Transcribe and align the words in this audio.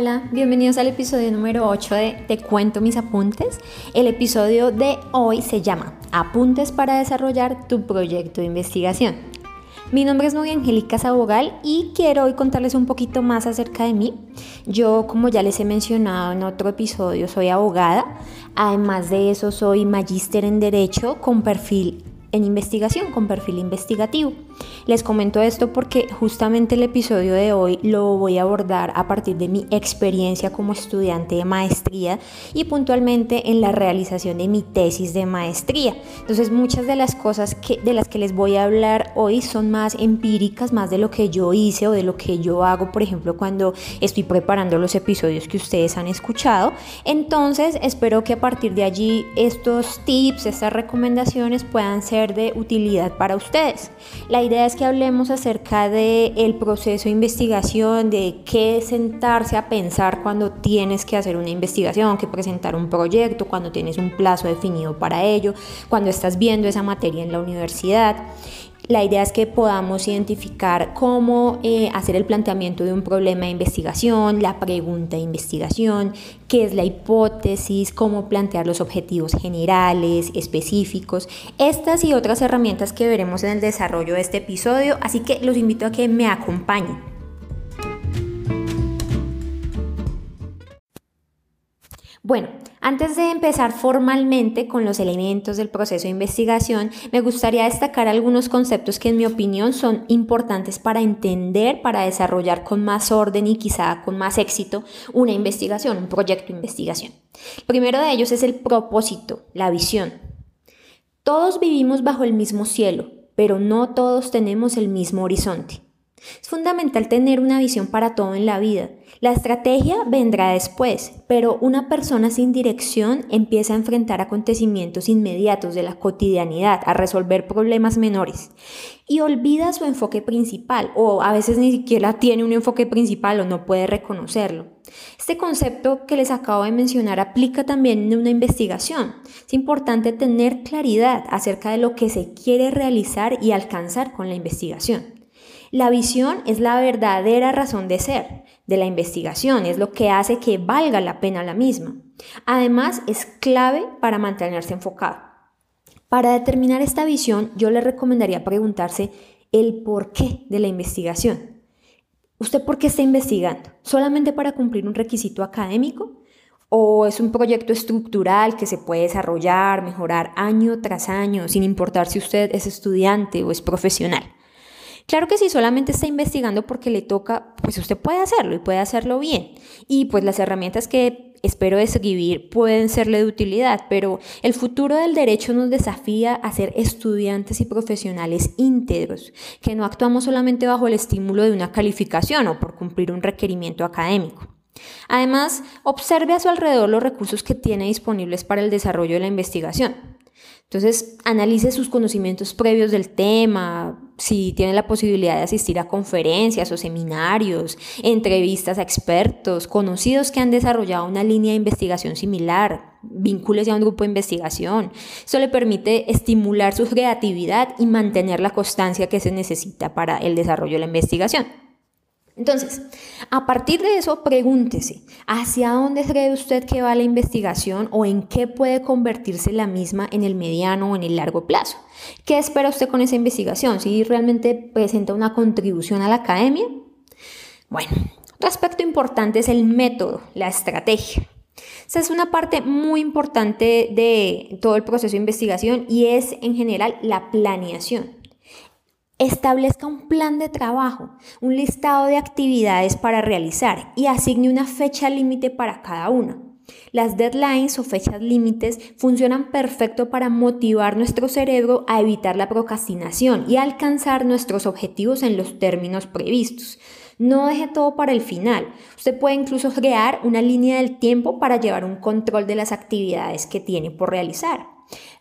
Hola, 0.00 0.22
bienvenidos 0.32 0.78
al 0.78 0.86
episodio 0.86 1.30
número 1.30 1.68
8 1.68 1.94
de 1.94 2.24
Te 2.26 2.38
cuento 2.38 2.80
mis 2.80 2.96
apuntes. 2.96 3.58
El 3.92 4.06
episodio 4.06 4.70
de 4.70 4.96
hoy 5.12 5.42
se 5.42 5.60
llama 5.60 5.92
Apuntes 6.10 6.72
para 6.72 6.98
desarrollar 6.98 7.68
tu 7.68 7.84
proyecto 7.86 8.40
de 8.40 8.46
investigación. 8.46 9.16
Mi 9.92 10.06
nombre 10.06 10.26
es 10.26 10.32
Nuria 10.32 10.54
Angélica 10.54 10.96
Sabogal 10.96 11.52
y 11.62 11.90
quiero 11.94 12.24
hoy 12.24 12.32
contarles 12.32 12.74
un 12.74 12.86
poquito 12.86 13.20
más 13.20 13.46
acerca 13.46 13.84
de 13.84 13.92
mí. 13.92 14.14
Yo, 14.64 15.06
como 15.06 15.28
ya 15.28 15.42
les 15.42 15.60
he 15.60 15.66
mencionado 15.66 16.32
en 16.32 16.44
otro 16.44 16.70
episodio, 16.70 17.28
soy 17.28 17.50
abogada. 17.50 18.06
Además 18.54 19.10
de 19.10 19.30
eso, 19.30 19.50
soy 19.50 19.84
magíster 19.84 20.46
en 20.46 20.60
Derecho 20.60 21.20
con 21.20 21.42
perfil 21.42 22.02
en 22.32 22.44
investigación, 22.44 23.12
con 23.12 23.26
perfil 23.26 23.58
investigativo. 23.58 24.32
Les 24.86 25.02
comento 25.02 25.40
esto 25.40 25.72
porque 25.72 26.08
justamente 26.18 26.74
el 26.74 26.82
episodio 26.82 27.34
de 27.34 27.52
hoy 27.52 27.78
lo 27.82 28.16
voy 28.16 28.38
a 28.38 28.42
abordar 28.42 28.92
a 28.96 29.06
partir 29.06 29.36
de 29.36 29.48
mi 29.48 29.66
experiencia 29.70 30.50
como 30.50 30.72
estudiante 30.72 31.36
de 31.36 31.44
maestría 31.44 32.18
y 32.54 32.64
puntualmente 32.64 33.50
en 33.50 33.60
la 33.60 33.72
realización 33.72 34.38
de 34.38 34.48
mi 34.48 34.62
tesis 34.62 35.14
de 35.14 35.26
maestría. 35.26 35.96
Entonces 36.20 36.50
muchas 36.50 36.86
de 36.86 36.96
las 36.96 37.14
cosas 37.14 37.56
de 37.84 37.92
las 37.92 38.08
que 38.08 38.18
les 38.18 38.34
voy 38.34 38.56
a 38.56 38.64
hablar 38.64 39.12
hoy 39.14 39.42
son 39.42 39.70
más 39.70 39.94
empíricas, 39.98 40.72
más 40.72 40.90
de 40.90 40.98
lo 40.98 41.10
que 41.10 41.30
yo 41.30 41.52
hice 41.52 41.86
o 41.86 41.92
de 41.92 42.02
lo 42.02 42.16
que 42.16 42.38
yo 42.38 42.64
hago, 42.64 42.90
por 42.90 43.02
ejemplo, 43.02 43.36
cuando 43.36 43.74
estoy 44.00 44.24
preparando 44.24 44.78
los 44.78 44.94
episodios 44.94 45.46
que 45.46 45.56
ustedes 45.56 45.96
han 45.96 46.06
escuchado. 46.06 46.72
Entonces 47.04 47.78
espero 47.82 48.24
que 48.24 48.32
a 48.32 48.40
partir 48.40 48.74
de 48.74 48.84
allí 48.84 49.26
estos 49.36 50.00
tips, 50.04 50.46
estas 50.46 50.72
recomendaciones 50.72 51.64
puedan 51.64 52.02
ser 52.02 52.34
de 52.34 52.52
utilidad 52.56 53.16
para 53.16 53.36
ustedes. 53.36 53.90
La 54.28 54.42
idea 54.42 54.49
es 54.52 54.76
que 54.76 54.84
hablemos 54.84 55.30
acerca 55.30 55.88
del 55.88 56.32
el 56.36 56.54
proceso 56.56 57.04
de 57.04 57.10
investigación, 57.10 58.10
de 58.10 58.40
qué 58.44 58.80
sentarse 58.80 59.56
a 59.56 59.68
pensar 59.68 60.22
cuando 60.22 60.50
tienes 60.50 61.04
que 61.04 61.16
hacer 61.16 61.36
una 61.36 61.50
investigación, 61.50 62.18
que 62.18 62.26
presentar 62.26 62.74
un 62.74 62.88
proyecto, 62.88 63.46
cuando 63.46 63.72
tienes 63.72 63.98
un 63.98 64.10
plazo 64.10 64.48
definido 64.48 64.98
para 64.98 65.22
ello, 65.24 65.54
cuando 65.88 66.10
estás 66.10 66.38
viendo 66.38 66.68
esa 66.68 66.82
materia 66.82 67.22
en 67.22 67.32
la 67.32 67.40
universidad. 67.40 68.16
La 68.88 69.04
idea 69.04 69.22
es 69.22 69.32
que 69.32 69.46
podamos 69.46 70.08
identificar 70.08 70.94
cómo 70.94 71.60
eh, 71.62 71.90
hacer 71.94 72.16
el 72.16 72.24
planteamiento 72.24 72.84
de 72.84 72.92
un 72.92 73.02
problema 73.02 73.46
de 73.46 73.52
investigación, 73.52 74.42
la 74.42 74.58
pregunta 74.58 75.16
de 75.16 75.22
investigación, 75.22 76.12
qué 76.48 76.64
es 76.64 76.74
la 76.74 76.84
hipótesis, 76.84 77.92
cómo 77.92 78.28
plantear 78.28 78.66
los 78.66 78.80
objetivos 78.80 79.32
generales, 79.40 80.32
específicos, 80.34 81.28
estas 81.58 82.04
y 82.04 82.14
otras 82.14 82.42
herramientas 82.42 82.92
que 82.92 83.06
veremos 83.06 83.44
en 83.44 83.50
el 83.50 83.60
desarrollo 83.60 84.14
de 84.14 84.20
este 84.20 84.38
episodio, 84.38 84.98
así 85.00 85.20
que 85.20 85.40
los 85.40 85.56
invito 85.56 85.86
a 85.86 85.92
que 85.92 86.08
me 86.08 86.26
acompañen. 86.26 86.98
Bueno, 92.22 92.48
antes 92.82 93.14
de 93.16 93.30
empezar 93.30 93.72
formalmente 93.72 94.66
con 94.66 94.86
los 94.86 95.00
elementos 95.00 95.58
del 95.58 95.68
proceso 95.68 96.04
de 96.04 96.10
investigación, 96.10 96.90
me 97.12 97.20
gustaría 97.20 97.64
destacar 97.64 98.08
algunos 98.08 98.48
conceptos 98.48 98.98
que 98.98 99.10
en 99.10 99.18
mi 99.18 99.26
opinión 99.26 99.74
son 99.74 100.04
importantes 100.08 100.78
para 100.78 101.02
entender, 101.02 101.82
para 101.82 102.02
desarrollar 102.02 102.64
con 102.64 102.82
más 102.82 103.12
orden 103.12 103.46
y 103.46 103.56
quizá 103.56 104.00
con 104.02 104.16
más 104.16 104.38
éxito 104.38 104.82
una 105.12 105.32
investigación, 105.32 105.98
un 105.98 106.08
proyecto 106.08 106.46
de 106.48 106.54
investigación. 106.54 107.12
El 107.58 107.64
primero 107.64 107.98
de 107.98 108.12
ellos 108.12 108.32
es 108.32 108.42
el 108.42 108.54
propósito, 108.54 109.42
la 109.52 109.70
visión. 109.70 110.14
Todos 111.22 111.60
vivimos 111.60 112.02
bajo 112.02 112.24
el 112.24 112.32
mismo 112.32 112.64
cielo, 112.64 113.10
pero 113.34 113.58
no 113.58 113.94
todos 113.94 114.30
tenemos 114.30 114.78
el 114.78 114.88
mismo 114.88 115.22
horizonte. 115.22 115.82
Es 116.40 116.48
fundamental 116.48 117.08
tener 117.08 117.40
una 117.40 117.58
visión 117.58 117.86
para 117.86 118.14
todo 118.14 118.34
en 118.34 118.46
la 118.46 118.58
vida. 118.58 118.90
La 119.20 119.32
estrategia 119.32 119.96
vendrá 120.06 120.50
después, 120.52 121.12
pero 121.26 121.58
una 121.60 121.88
persona 121.88 122.30
sin 122.30 122.52
dirección 122.52 123.26
empieza 123.30 123.72
a 123.72 123.76
enfrentar 123.76 124.20
acontecimientos 124.20 125.08
inmediatos 125.08 125.74
de 125.74 125.82
la 125.82 125.98
cotidianidad, 125.98 126.80
a 126.84 126.94
resolver 126.94 127.46
problemas 127.46 127.98
menores 127.98 128.50
y 129.06 129.20
olvida 129.20 129.72
su 129.72 129.84
enfoque 129.84 130.22
principal 130.22 130.92
o 130.94 131.22
a 131.22 131.32
veces 131.32 131.58
ni 131.58 131.72
siquiera 131.72 132.14
tiene 132.14 132.44
un 132.44 132.52
enfoque 132.52 132.86
principal 132.86 133.40
o 133.40 133.44
no 133.44 133.66
puede 133.66 133.86
reconocerlo. 133.86 134.66
Este 135.18 135.36
concepto 135.36 136.06
que 136.06 136.16
les 136.16 136.30
acabo 136.30 136.64
de 136.64 136.72
mencionar 136.72 137.20
aplica 137.20 137.64
también 137.64 138.12
en 138.12 138.18
una 138.18 138.30
investigación. 138.30 139.16
Es 139.46 139.52
importante 139.52 140.12
tener 140.12 140.62
claridad 140.62 141.24
acerca 141.28 141.70
de 141.70 141.78
lo 141.78 141.94
que 141.94 142.08
se 142.08 142.32
quiere 142.34 142.70
realizar 142.70 143.38
y 143.42 143.52
alcanzar 143.52 144.12
con 144.12 144.28
la 144.28 144.34
investigación. 144.34 145.19
La 145.72 145.88
visión 145.88 146.42
es 146.46 146.58
la 146.58 146.80
verdadera 146.80 147.52
razón 147.52 147.86
de 147.86 148.00
ser 148.00 148.44
de 148.66 148.76
la 148.76 148.86
investigación, 148.86 149.66
es 149.66 149.78
lo 149.78 149.92
que 149.92 150.10
hace 150.10 150.38
que 150.38 150.58
valga 150.58 151.00
la 151.00 151.20
pena 151.20 151.44
la 151.44 151.54
misma. 151.54 151.94
Además, 152.44 153.02
es 153.06 153.24
clave 153.24 153.84
para 154.00 154.18
mantenerse 154.18 154.74
enfocado. 154.74 155.18
Para 156.08 156.32
determinar 156.32 156.82
esta 156.82 157.04
visión, 157.04 157.52
yo 157.54 157.70
le 157.70 157.80
recomendaría 157.80 158.42
preguntarse 158.42 159.12
el 159.52 159.82
porqué 159.84 160.44
de 160.48 160.58
la 160.58 160.66
investigación. 160.66 161.62
¿Usted 162.38 162.64
por 162.64 162.78
qué 162.78 162.88
está 162.88 163.02
investigando? 163.02 163.70
¿Solamente 163.82 164.32
para 164.32 164.52
cumplir 164.52 164.88
un 164.88 164.94
requisito 164.94 165.44
académico? 165.44 166.22
¿O 166.68 167.06
es 167.06 167.20
un 167.20 167.30
proyecto 167.30 167.72
estructural 167.72 168.56
que 168.56 168.66
se 168.66 168.78
puede 168.78 169.02
desarrollar, 169.02 169.82
mejorar 169.82 170.32
año 170.34 170.80
tras 170.80 171.08
año, 171.08 171.48
sin 171.48 171.62
importar 171.62 172.08
si 172.08 172.18
usted 172.18 172.50
es 172.52 172.66
estudiante 172.66 173.44
o 173.44 173.52
es 173.52 173.62
profesional? 173.62 174.24
Claro 175.10 175.26
que 175.26 175.38
si 175.38 175.50
solamente 175.50 175.90
está 175.90 176.06
investigando 176.06 176.68
porque 176.68 176.88
le 176.88 177.02
toca, 177.02 177.56
pues 177.60 177.76
usted 177.78 177.96
puede 177.96 178.20
hacerlo 178.20 178.54
y 178.54 178.60
puede 178.60 178.78
hacerlo 178.78 179.18
bien. 179.18 179.54
Y 179.88 180.04
pues 180.04 180.22
las 180.22 180.38
herramientas 180.38 180.86
que 180.86 181.34
espero 181.42 181.78
describir 181.78 182.48
pueden 182.48 182.88
serle 182.88 183.18
de 183.18 183.24
utilidad, 183.24 183.86
pero 183.90 184.20
el 184.42 184.54
futuro 184.54 184.94
del 184.94 185.16
derecho 185.16 185.52
nos 185.52 185.68
desafía 185.68 186.36
a 186.36 186.52
ser 186.52 186.72
estudiantes 186.76 187.60
y 187.60 187.64
profesionales 187.64 188.50
íntegros, 188.56 189.32
que 189.60 189.74
no 189.74 189.84
actuamos 189.84 190.22
solamente 190.22 190.68
bajo 190.68 190.86
el 190.86 190.94
estímulo 190.94 191.42
de 191.42 191.50
una 191.50 191.72
calificación 191.72 192.46
o 192.46 192.60
por 192.60 192.76
cumplir 192.76 193.10
un 193.10 193.24
requerimiento 193.24 193.84
académico. 193.84 194.46
Además, 195.08 195.64
observe 195.82 196.34
a 196.34 196.40
su 196.40 196.48
alrededor 196.48 196.88
los 196.88 197.02
recursos 197.02 197.42
que 197.42 197.56
tiene 197.56 197.86
disponibles 197.86 198.44
para 198.44 198.62
el 198.62 198.70
desarrollo 198.70 199.14
de 199.14 199.20
la 199.20 199.26
investigación. 199.26 199.96
Entonces, 200.72 201.16
analice 201.24 201.72
sus 201.72 201.88
conocimientos 201.88 202.54
previos 202.54 202.92
del 202.92 203.08
tema, 203.08 204.09
si 204.20 204.52
tiene 204.52 204.74
la 204.74 204.86
posibilidad 204.86 205.36
de 205.36 205.42
asistir 205.42 205.78
a 205.78 205.88
conferencias 205.88 206.70
o 206.70 206.76
seminarios, 206.76 207.78
entrevistas 208.02 208.78
a 208.78 208.82
expertos, 208.82 209.66
conocidos 209.66 210.30
que 210.30 210.40
han 210.40 210.50
desarrollado 210.50 211.06
una 211.06 211.24
línea 211.24 211.52
de 211.52 211.56
investigación 211.56 212.16
similar, 212.16 212.98
vincúlese 213.02 213.70
a 213.70 213.74
un 213.74 213.80
grupo 213.80 214.04
de 214.04 214.10
investigación. 214.10 214.92
Eso 215.24 215.38
le 215.38 215.48
permite 215.48 216.10
estimular 216.10 216.74
su 216.74 216.86
creatividad 216.86 217.74
y 217.78 217.86
mantener 217.86 218.40
la 218.40 218.50
constancia 218.50 219.08
que 219.08 219.20
se 219.20 219.32
necesita 219.32 219.94
para 219.94 220.18
el 220.18 220.34
desarrollo 220.34 220.74
de 220.74 220.80
la 220.80 220.86
investigación. 220.86 221.46
Entonces, 222.40 222.80
a 223.28 223.44
partir 223.44 223.82
de 223.82 223.98
eso, 223.98 224.24
pregúntese, 224.24 225.02
¿hacia 225.26 225.72
dónde 225.72 226.04
cree 226.04 226.32
usted 226.32 226.64
que 226.64 226.80
va 226.80 226.94
la 226.94 227.02
investigación 227.02 227.88
o 227.90 228.06
en 228.06 228.22
qué 228.22 228.48
puede 228.48 228.80
convertirse 228.80 229.52
la 229.52 229.66
misma 229.66 230.08
en 230.10 230.24
el 230.24 230.34
mediano 230.34 230.90
o 230.90 230.96
en 230.96 231.02
el 231.02 231.16
largo 231.16 231.46
plazo? 231.46 231.76
¿Qué 232.24 232.38
espera 232.38 232.70
usted 232.70 232.88
con 232.88 233.02
esa 233.02 233.14
investigación? 233.14 233.78
¿Si 233.78 234.04
realmente 234.04 234.54
presenta 234.54 235.12
una 235.12 235.34
contribución 235.34 236.00
a 236.00 236.08
la 236.08 236.14
academia? 236.14 236.64
Bueno, 237.68 237.90
otro 238.36 238.48
aspecto 238.48 238.82
importante 238.82 239.40
es 239.40 239.50
el 239.50 239.64
método, 239.64 240.22
la 240.32 240.48
estrategia. 240.48 241.28
Esa 241.86 242.00
es 242.00 242.08
una 242.08 242.30
parte 242.30 242.62
muy 242.62 243.02
importante 243.02 243.90
de 243.92 244.56
todo 244.62 244.76
el 244.76 244.84
proceso 244.84 245.12
de 245.12 245.18
investigación 245.18 245.84
y 245.90 246.06
es 246.06 246.36
en 246.40 246.56
general 246.56 246.96
la 247.02 247.30
planeación. 247.30 248.19
Establezca 249.20 249.86
un 249.86 250.08
plan 250.08 250.38
de 250.38 250.48
trabajo, 250.48 251.10
un 251.42 251.54
listado 251.54 252.06
de 252.06 252.16
actividades 252.16 252.96
para 252.96 253.20
realizar 253.20 253.92
y 253.94 254.06
asigne 254.06 254.48
una 254.48 254.64
fecha 254.64 255.10
límite 255.10 255.50
para 255.50 255.82
cada 255.82 256.08
una. 256.08 256.38
Las 256.90 257.18
deadlines 257.18 257.78
o 257.78 257.84
fechas 257.84 258.22
límites 258.22 258.94
funcionan 258.96 259.50
perfecto 259.50 260.08
para 260.08 260.30
motivar 260.30 260.96
nuestro 260.96 261.28
cerebro 261.28 261.84
a 261.86 262.00
evitar 262.00 262.36
la 262.36 262.48
procrastinación 262.48 263.44
y 263.46 263.58
alcanzar 263.58 264.24
nuestros 264.24 264.64
objetivos 264.64 265.22
en 265.22 265.36
los 265.36 265.58
términos 265.58 266.06
previstos. 266.06 266.78
No 267.18 267.46
deje 267.46 267.68
todo 267.68 267.96
para 267.96 268.12
el 268.12 268.22
final. 268.22 268.72
Usted 268.96 269.18
puede 269.18 269.34
incluso 269.34 269.70
crear 269.70 270.20
una 270.24 270.40
línea 270.40 270.78
del 270.78 270.98
tiempo 270.98 271.38
para 271.38 271.60
llevar 271.60 271.84
un 271.84 271.96
control 271.96 272.46
de 272.46 272.54
las 272.54 272.72
actividades 272.72 273.46
que 273.46 273.60
tiene 273.60 273.90
por 273.90 274.08
realizar. 274.08 274.79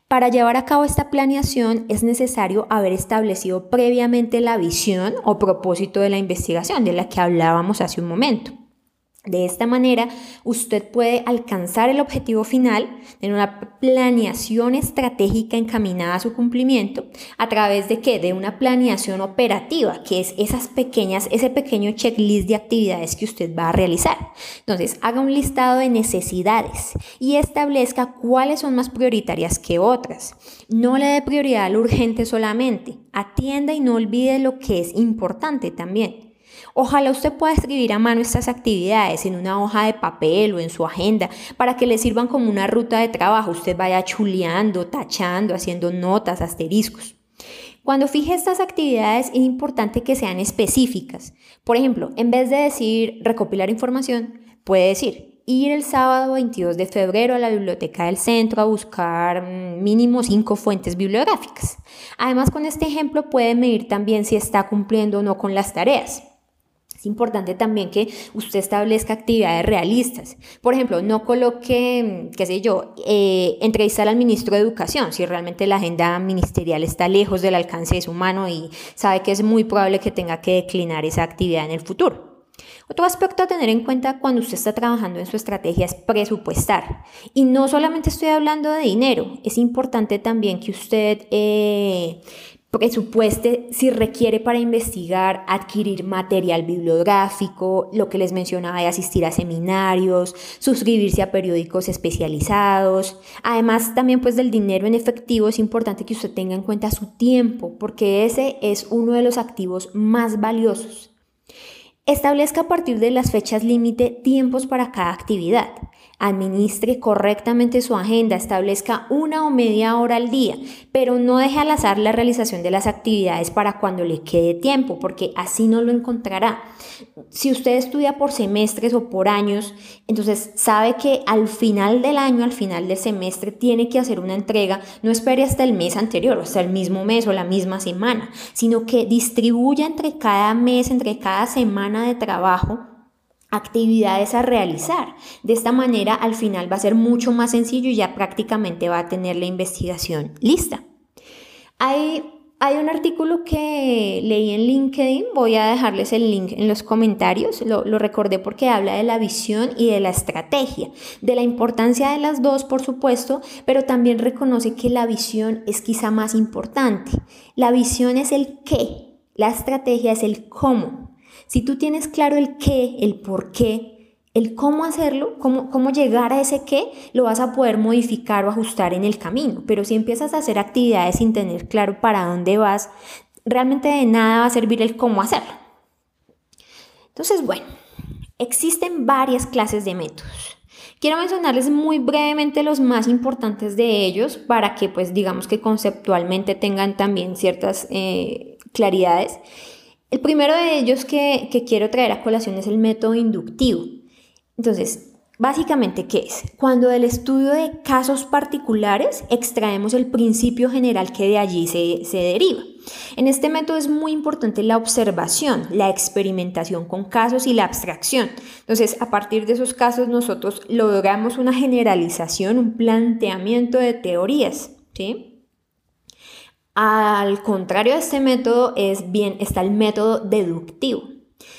Para 0.10 0.30
llevar 0.30 0.58
a 0.58 0.66
cabo 0.66 0.86
esta 0.86 1.12
planeación 1.12 1.86
es 1.88 2.02
necesario 2.02 2.66
haber 2.72 2.94
establecido 2.94 3.70
previamente 3.70 4.42
la 4.42 4.58
visión 4.58 5.14
o 5.24 5.38
propósito 5.38 6.00
de 6.00 6.10
la 6.10 6.18
investigación 6.18 6.84
de 6.84 6.94
la 6.94 7.10
que 7.10 7.22
hablábamos 7.22 7.80
hace 7.80 8.02
un 8.02 8.08
momento. 8.08 8.52
De 9.26 9.44
esta 9.44 9.68
manera, 9.68 10.08
usted 10.46 10.82
puede 10.92 11.24
alcanzar 11.26 11.90
el 11.90 12.00
objetivo 12.00 12.46
final 12.46 13.02
en 13.20 13.34
una 13.34 13.78
planeación 13.82 14.76
estratégica 14.76 15.58
encaminada 15.58 16.16
a 16.16 16.20
su 16.22 16.34
cumplimiento 16.34 17.06
a 17.38 17.50
través 17.50 17.90
de 17.90 18.00
qué? 18.00 18.20
De 18.20 18.32
una 18.32 18.60
planeación 18.60 19.20
operativa, 19.20 20.04
que 20.04 20.22
es 20.22 20.34
esas 20.38 20.70
pequeñas, 20.70 21.28
ese 21.32 21.50
pequeño 21.50 21.92
checklist 21.92 22.48
de 22.48 22.56
actividades 22.56 23.18
que 23.18 23.26
usted 23.26 23.54
va 23.54 23.70
a 23.70 23.74
realizar. 23.74 24.18
Entonces, 24.60 24.98
haga 25.02 25.20
un 25.20 25.34
listado 25.34 25.80
de 25.80 25.90
necesidades 25.90 26.94
y 27.20 27.36
establezca 27.36 28.14
cuáles 28.14 28.62
son 28.62 28.74
más 28.74 28.90
prioritarias 28.90 29.60
que 29.60 29.80
otras. 29.80 30.36
No 30.70 30.98
le 30.98 31.06
dé 31.06 31.22
prioridad 31.22 31.66
a 31.66 31.78
urgente 31.78 32.26
solamente. 32.26 32.96
Atienda 33.12 33.74
y 33.74 33.82
no 33.82 33.96
olvide 33.96 34.40
lo 34.40 34.60
que 34.60 34.80
es 34.80 34.96
importante 34.96 35.72
también. 35.72 36.29
Ojalá 36.74 37.12
usted 37.12 37.34
pueda 37.34 37.54
escribir 37.54 37.94
a 37.94 38.00
mano 38.00 38.22
estas 38.22 38.48
actividades 38.48 39.26
en 39.26 39.36
una 39.36 39.62
hoja 39.62 39.86
de 39.86 39.94
papel 39.94 40.54
o 40.54 40.60
en 40.60 40.70
su 40.70 40.86
agenda 40.86 41.30
para 41.58 41.78
que 41.78 41.88
le 41.88 41.98
sirvan 41.98 42.28
como 42.28 42.50
una 42.50 42.68
ruta 42.68 43.00
de 43.00 43.08
trabajo. 43.10 43.52
Usted 43.52 43.76
vaya 43.76 44.04
chuleando, 44.04 44.88
tachando, 44.88 45.56
haciendo 45.56 45.92
notas, 45.92 46.42
asteriscos. 46.42 47.16
Cuando 47.84 48.08
fije 48.08 48.34
estas 48.34 48.60
actividades 48.60 49.30
es 49.30 49.36
importante 49.36 50.04
que 50.04 50.16
sean 50.16 50.40
específicas. 50.40 51.34
Por 51.64 51.78
ejemplo, 51.78 52.12
en 52.18 52.32
vez 52.32 52.50
de 52.50 52.58
decir 52.58 53.20
recopilar 53.24 53.70
información, 53.70 54.42
puede 54.64 54.90
decir 54.90 55.30
ir 55.46 55.72
el 55.72 55.84
sábado 55.84 56.34
22 56.34 56.78
de 56.78 56.86
febrero 56.86 57.34
a 57.34 57.40
la 57.40 57.50
biblioteca 57.50 58.06
del 58.06 58.18
centro 58.18 58.62
a 58.62 58.66
buscar 58.66 59.42
mm, 59.42 59.82
mínimo 59.82 60.22
cinco 60.22 60.56
fuentes 60.56 60.96
bibliográficas. 60.96 61.78
Además, 62.20 62.52
con 62.52 62.66
este 62.66 62.86
ejemplo 62.86 63.32
puede 63.32 63.56
medir 63.56 63.88
también 63.88 64.26
si 64.26 64.36
está 64.36 64.68
cumpliendo 64.68 65.20
o 65.20 65.24
no 65.24 65.40
con 65.40 65.56
las 65.56 65.74
tareas. 65.74 66.22
Es 67.00 67.06
importante 67.06 67.56
también 67.56 67.92
que 67.92 68.14
usted 68.34 68.60
establezca 68.60 69.14
actividades 69.14 69.66
realistas. 69.66 70.36
Por 70.60 70.74
ejemplo, 70.74 71.02
no 71.02 71.24
coloque, 71.24 72.30
qué 72.36 72.46
sé 72.46 72.60
yo, 72.60 72.94
eh, 73.08 73.58
entrevistar 73.62 74.10
al 74.10 74.18
ministro 74.18 74.54
de 74.54 74.62
Educación 74.62 75.14
si 75.14 75.26
realmente 75.26 75.66
la 75.66 75.78
agenda 75.78 76.20
ministerial 76.20 76.84
está 76.84 77.08
lejos 77.08 77.42
del 77.42 77.56
alcance 77.56 77.96
de 77.96 78.02
su 78.02 78.12
mano 78.12 78.50
y 78.50 78.70
sabe 78.96 79.22
que 79.22 79.32
es 79.32 79.44
muy 79.44 79.64
probable 79.64 80.00
que 80.00 80.12
tenga 80.12 80.42
que 80.42 80.56
declinar 80.56 81.06
esa 81.06 81.24
actividad 81.24 81.64
en 81.64 81.72
el 81.72 81.80
futuro. 81.80 82.46
Otro 82.90 83.06
aspecto 83.06 83.44
a 83.44 83.48
tener 83.48 83.70
en 83.70 83.86
cuenta 83.86 84.20
cuando 84.20 84.42
usted 84.42 84.56
está 84.56 84.74
trabajando 84.74 85.20
en 85.20 85.26
su 85.26 85.38
estrategia 85.38 85.86
es 85.86 85.94
presupuestar. 85.94 87.06
Y 87.34 87.46
no 87.46 87.70
solamente 87.70 88.10
estoy 88.10 88.28
hablando 88.28 88.72
de 88.72 88.82
dinero, 88.82 89.38
es 89.46 89.58
importante 89.58 90.20
también 90.20 90.60
que 90.60 90.72
usted 90.72 91.28
eh, 91.32 92.20
presupueste 92.72 93.68
si 93.72 93.90
requiere 93.90 94.40
para 94.40 94.60
investigar, 94.60 95.44
adquirir 95.48 96.04
material 96.04 96.64
bibliográfico, 96.64 97.90
lo 97.94 98.10
que 98.10 98.20
les 98.20 98.32
mencionaba 98.32 98.80
de 98.80 98.88
asistir 98.88 99.26
a 99.26 99.32
seminarios, 99.32 100.36
suscribirse 100.60 101.24
a 101.24 101.32
periódicos 101.32 101.90
especializados. 101.90 103.18
Además, 103.42 103.96
también 103.96 104.22
pues 104.22 104.36
del 104.36 104.52
dinero 104.52 104.86
en 104.86 104.94
efectivo 104.94 105.48
es 105.48 105.58
importante 105.58 106.06
que 106.06 106.14
usted 106.14 106.32
tenga 106.32 106.54
en 106.54 106.62
cuenta 106.62 106.92
su 106.92 107.08
tiempo, 107.08 107.74
porque 107.80 108.26
ese 108.26 108.58
es 108.62 108.88
uno 108.92 109.14
de 109.14 109.24
los 109.24 109.38
activos 109.38 109.90
más 109.94 110.40
valiosos. 110.40 111.09
Establezca 112.10 112.62
a 112.62 112.68
partir 112.68 112.98
de 112.98 113.12
las 113.12 113.30
fechas 113.30 113.64
límite 113.64 114.10
tiempos 114.10 114.66
para 114.66 114.92
cada 114.92 115.14
actividad 115.14 115.68
administre 116.20 117.00
correctamente 117.00 117.82
su 117.82 117.96
agenda, 117.96 118.36
establezca 118.36 119.08
una 119.10 119.48
o 119.48 119.50
media 119.50 119.98
hora 119.98 120.18
al 120.18 120.30
día, 120.30 120.58
pero 120.92 121.18
no 121.18 121.38
deje 121.38 121.60
al 121.60 121.72
azar 121.72 121.98
la 121.98 122.12
realización 122.12 122.62
de 122.62 122.72
las 122.72 122.88
actividades 122.88 123.52
para 123.52 123.80
cuando 123.80 124.04
le 124.04 124.22
quede 124.22 124.54
tiempo, 124.54 125.00
porque 125.00 125.32
así 125.38 125.68
no 125.68 125.82
lo 125.82 125.94
encontrará. 125.94 126.62
Si 127.30 127.52
usted 127.52 127.78
estudia 127.78 128.18
por 128.18 128.34
semestres 128.34 128.94
o 128.94 129.10
por 129.10 129.30
años, 129.30 129.74
entonces 130.08 130.52
sabe 130.56 130.96
que 130.96 131.22
al 131.26 131.48
final 131.48 132.02
del 132.02 132.18
año, 132.18 132.44
al 132.44 132.52
final 132.52 132.90
del 132.90 132.98
semestre, 132.98 133.54
tiene 133.54 133.88
que 133.88 134.00
hacer 134.00 134.20
una 134.20 134.36
entrega. 134.36 134.82
No 135.02 135.12
espere 135.12 135.44
hasta 135.44 135.64
el 135.64 135.72
mes 135.72 135.96
anterior 135.96 136.38
hasta 136.40 136.60
el 136.60 136.70
mismo 136.70 137.06
mes 137.06 137.28
o 137.28 137.34
la 137.34 137.46
misma 137.46 137.80
semana, 137.80 138.30
sino 138.52 138.86
que 138.86 139.06
distribuya 139.06 139.86
entre 139.86 140.18
cada 140.18 140.54
mes, 140.54 140.92
entre 140.92 141.18
cada 141.18 141.48
de 142.04 142.16
trabajo 142.16 142.80
actividades 143.52 144.36
a 144.36 144.42
realizar. 144.42 145.16
De 145.44 145.54
esta 145.54 145.72
manera 145.72 146.14
al 146.14 146.36
final 146.36 146.72
va 146.72 146.76
a 146.76 146.80
ser 146.80 146.96
mucho 146.96 147.32
más 147.32 147.52
sencillo 147.52 147.90
y 147.90 147.96
ya 147.96 148.16
prácticamente 148.16 148.90
va 148.90 149.00
a 149.00 149.10
tener 149.10 149.36
la 149.36 149.46
investigación 149.46 150.34
lista. 150.40 150.84
Hay, 151.80 152.24
hay 152.60 152.76
un 152.76 152.90
artículo 152.90 153.44
que 153.46 154.20
leí 154.24 154.52
en 154.52 154.68
LinkedIn, 154.68 155.26
voy 155.34 155.56
a 155.56 155.66
dejarles 155.68 156.12
el 156.14 156.30
link 156.30 156.52
en 156.52 156.68
los 156.68 156.84
comentarios, 156.84 157.62
lo, 157.62 157.86
lo 157.86 157.98
recordé 158.00 158.38
porque 158.38 158.70
habla 158.70 158.96
de 158.96 159.04
la 159.04 159.18
visión 159.18 159.70
y 159.78 159.90
de 159.90 160.02
la 160.02 160.10
estrategia, 160.10 160.92
de 161.22 161.36
la 161.36 161.42
importancia 161.42 162.12
de 162.12 162.20
las 162.20 162.42
dos 162.42 162.66
por 162.66 162.84
supuesto, 162.84 163.42
pero 163.66 163.86
también 163.86 164.20
reconoce 164.20 164.76
que 164.76 164.90
la 164.90 165.06
visión 165.06 165.64
es 165.68 165.82
quizá 165.82 166.12
más 166.12 166.36
importante. 166.36 167.12
La 167.56 167.72
visión 167.72 168.18
es 168.18 168.32
el 168.32 168.60
qué, 168.66 169.18
la 169.36 169.50
estrategia 169.50 170.12
es 170.12 170.22
el 170.22 170.50
cómo. 170.50 171.09
Si 171.50 171.64
tú 171.64 171.80
tienes 171.80 172.08
claro 172.08 172.38
el 172.38 172.58
qué, 172.58 172.98
el 173.00 173.22
por 173.22 173.52
qué, 173.52 174.20
el 174.36 174.54
cómo 174.54 174.86
hacerlo, 174.86 175.40
cómo, 175.40 175.72
cómo 175.72 175.90
llegar 175.90 176.32
a 176.32 176.40
ese 176.40 176.64
qué, 176.64 176.92
lo 177.14 177.24
vas 177.24 177.40
a 177.40 177.54
poder 177.54 177.80
modificar 177.80 178.46
o 178.46 178.50
ajustar 178.50 178.94
en 178.94 179.04
el 179.04 179.18
camino. 179.18 179.64
Pero 179.66 179.84
si 179.84 179.96
empiezas 179.96 180.36
a 180.36 180.38
hacer 180.38 180.60
actividades 180.60 181.16
sin 181.16 181.34
tener 181.34 181.68
claro 181.68 182.00
para 182.02 182.26
dónde 182.26 182.60
vas, 182.60 182.92
realmente 183.46 183.88
de 183.88 184.06
nada 184.06 184.42
va 184.42 184.46
a 184.46 184.52
servir 184.52 184.84
el 184.84 184.96
cómo 184.96 185.24
hacerlo. 185.24 185.52
Entonces, 187.08 187.44
bueno, 187.44 187.66
existen 188.38 189.08
varias 189.08 189.48
clases 189.48 189.86
de 189.86 189.96
métodos. 189.96 190.56
Quiero 191.00 191.18
mencionarles 191.18 191.72
muy 191.72 191.98
brevemente 191.98 192.62
los 192.62 192.80
más 192.80 193.08
importantes 193.08 193.76
de 193.76 194.06
ellos 194.06 194.38
para 194.38 194.76
que 194.76 194.88
pues 194.88 195.16
digamos 195.16 195.48
que 195.48 195.62
conceptualmente 195.62 196.54
tengan 196.54 196.96
también 196.96 197.36
ciertas 197.36 197.88
eh, 197.90 198.60
claridades 198.72 199.40
el 200.12 200.20
primero 200.22 200.56
de 200.56 200.80
ellos 200.80 201.06
que, 201.06 201.50
quiero 201.68 201.90
traer 201.90 202.12
a 202.12 202.24
colación 202.24 202.58
es 202.58 202.68
el 202.68 202.78
método 202.78 203.14
inductivo. 203.14 203.86
Entonces, 204.58 205.14
básicamente, 205.38 206.08
¿qué 206.08 206.26
es? 206.28 206.44
Cuando 206.58 206.90
del 206.90 207.04
estudio 207.04 207.52
de 207.52 207.82
casos 207.84 208.26
particulares 208.26 209.24
extraemos 209.30 209.94
el 209.94 210.08
principio 210.08 210.70
general 210.70 211.12
que 211.12 211.28
de 211.28 211.38
allí 211.38 211.68
se, 211.68 212.04
se 212.06 212.18
deriva. 212.18 212.64
En 213.18 213.28
este 213.28 213.50
método 213.50 213.78
es 213.78 213.88
muy 213.88 214.12
importante 214.12 214.64
la 214.64 214.78
observación, 214.78 215.68
la 215.70 215.90
experimentación 215.90 216.86
con 216.86 217.06
casos 217.06 217.46
y 217.46 217.54
la 217.54 217.66
abstracción. 217.66 218.32
Entonces, 218.62 219.00
a 219.02 219.12
partir 219.12 219.46
de 219.46 219.54
esos 219.54 219.76
casos 219.76 220.08
nosotros 220.08 220.64
logramos 220.68 221.38
una 221.38 221.54
generalización, 221.54 222.58
un 222.58 222.78
planteamiento 222.78 223.78
de 223.78 223.94
teorías, 223.94 224.72
¿sí? 224.96 225.29
Al 226.76 227.44
contrario 227.44 227.94
de 227.94 228.00
este 228.00 228.20
método 228.20 228.74
es 228.76 229.12
bien, 229.12 229.38
está 229.40 229.62
el 229.62 229.72
método 229.72 230.20
deductivo. 230.20 231.04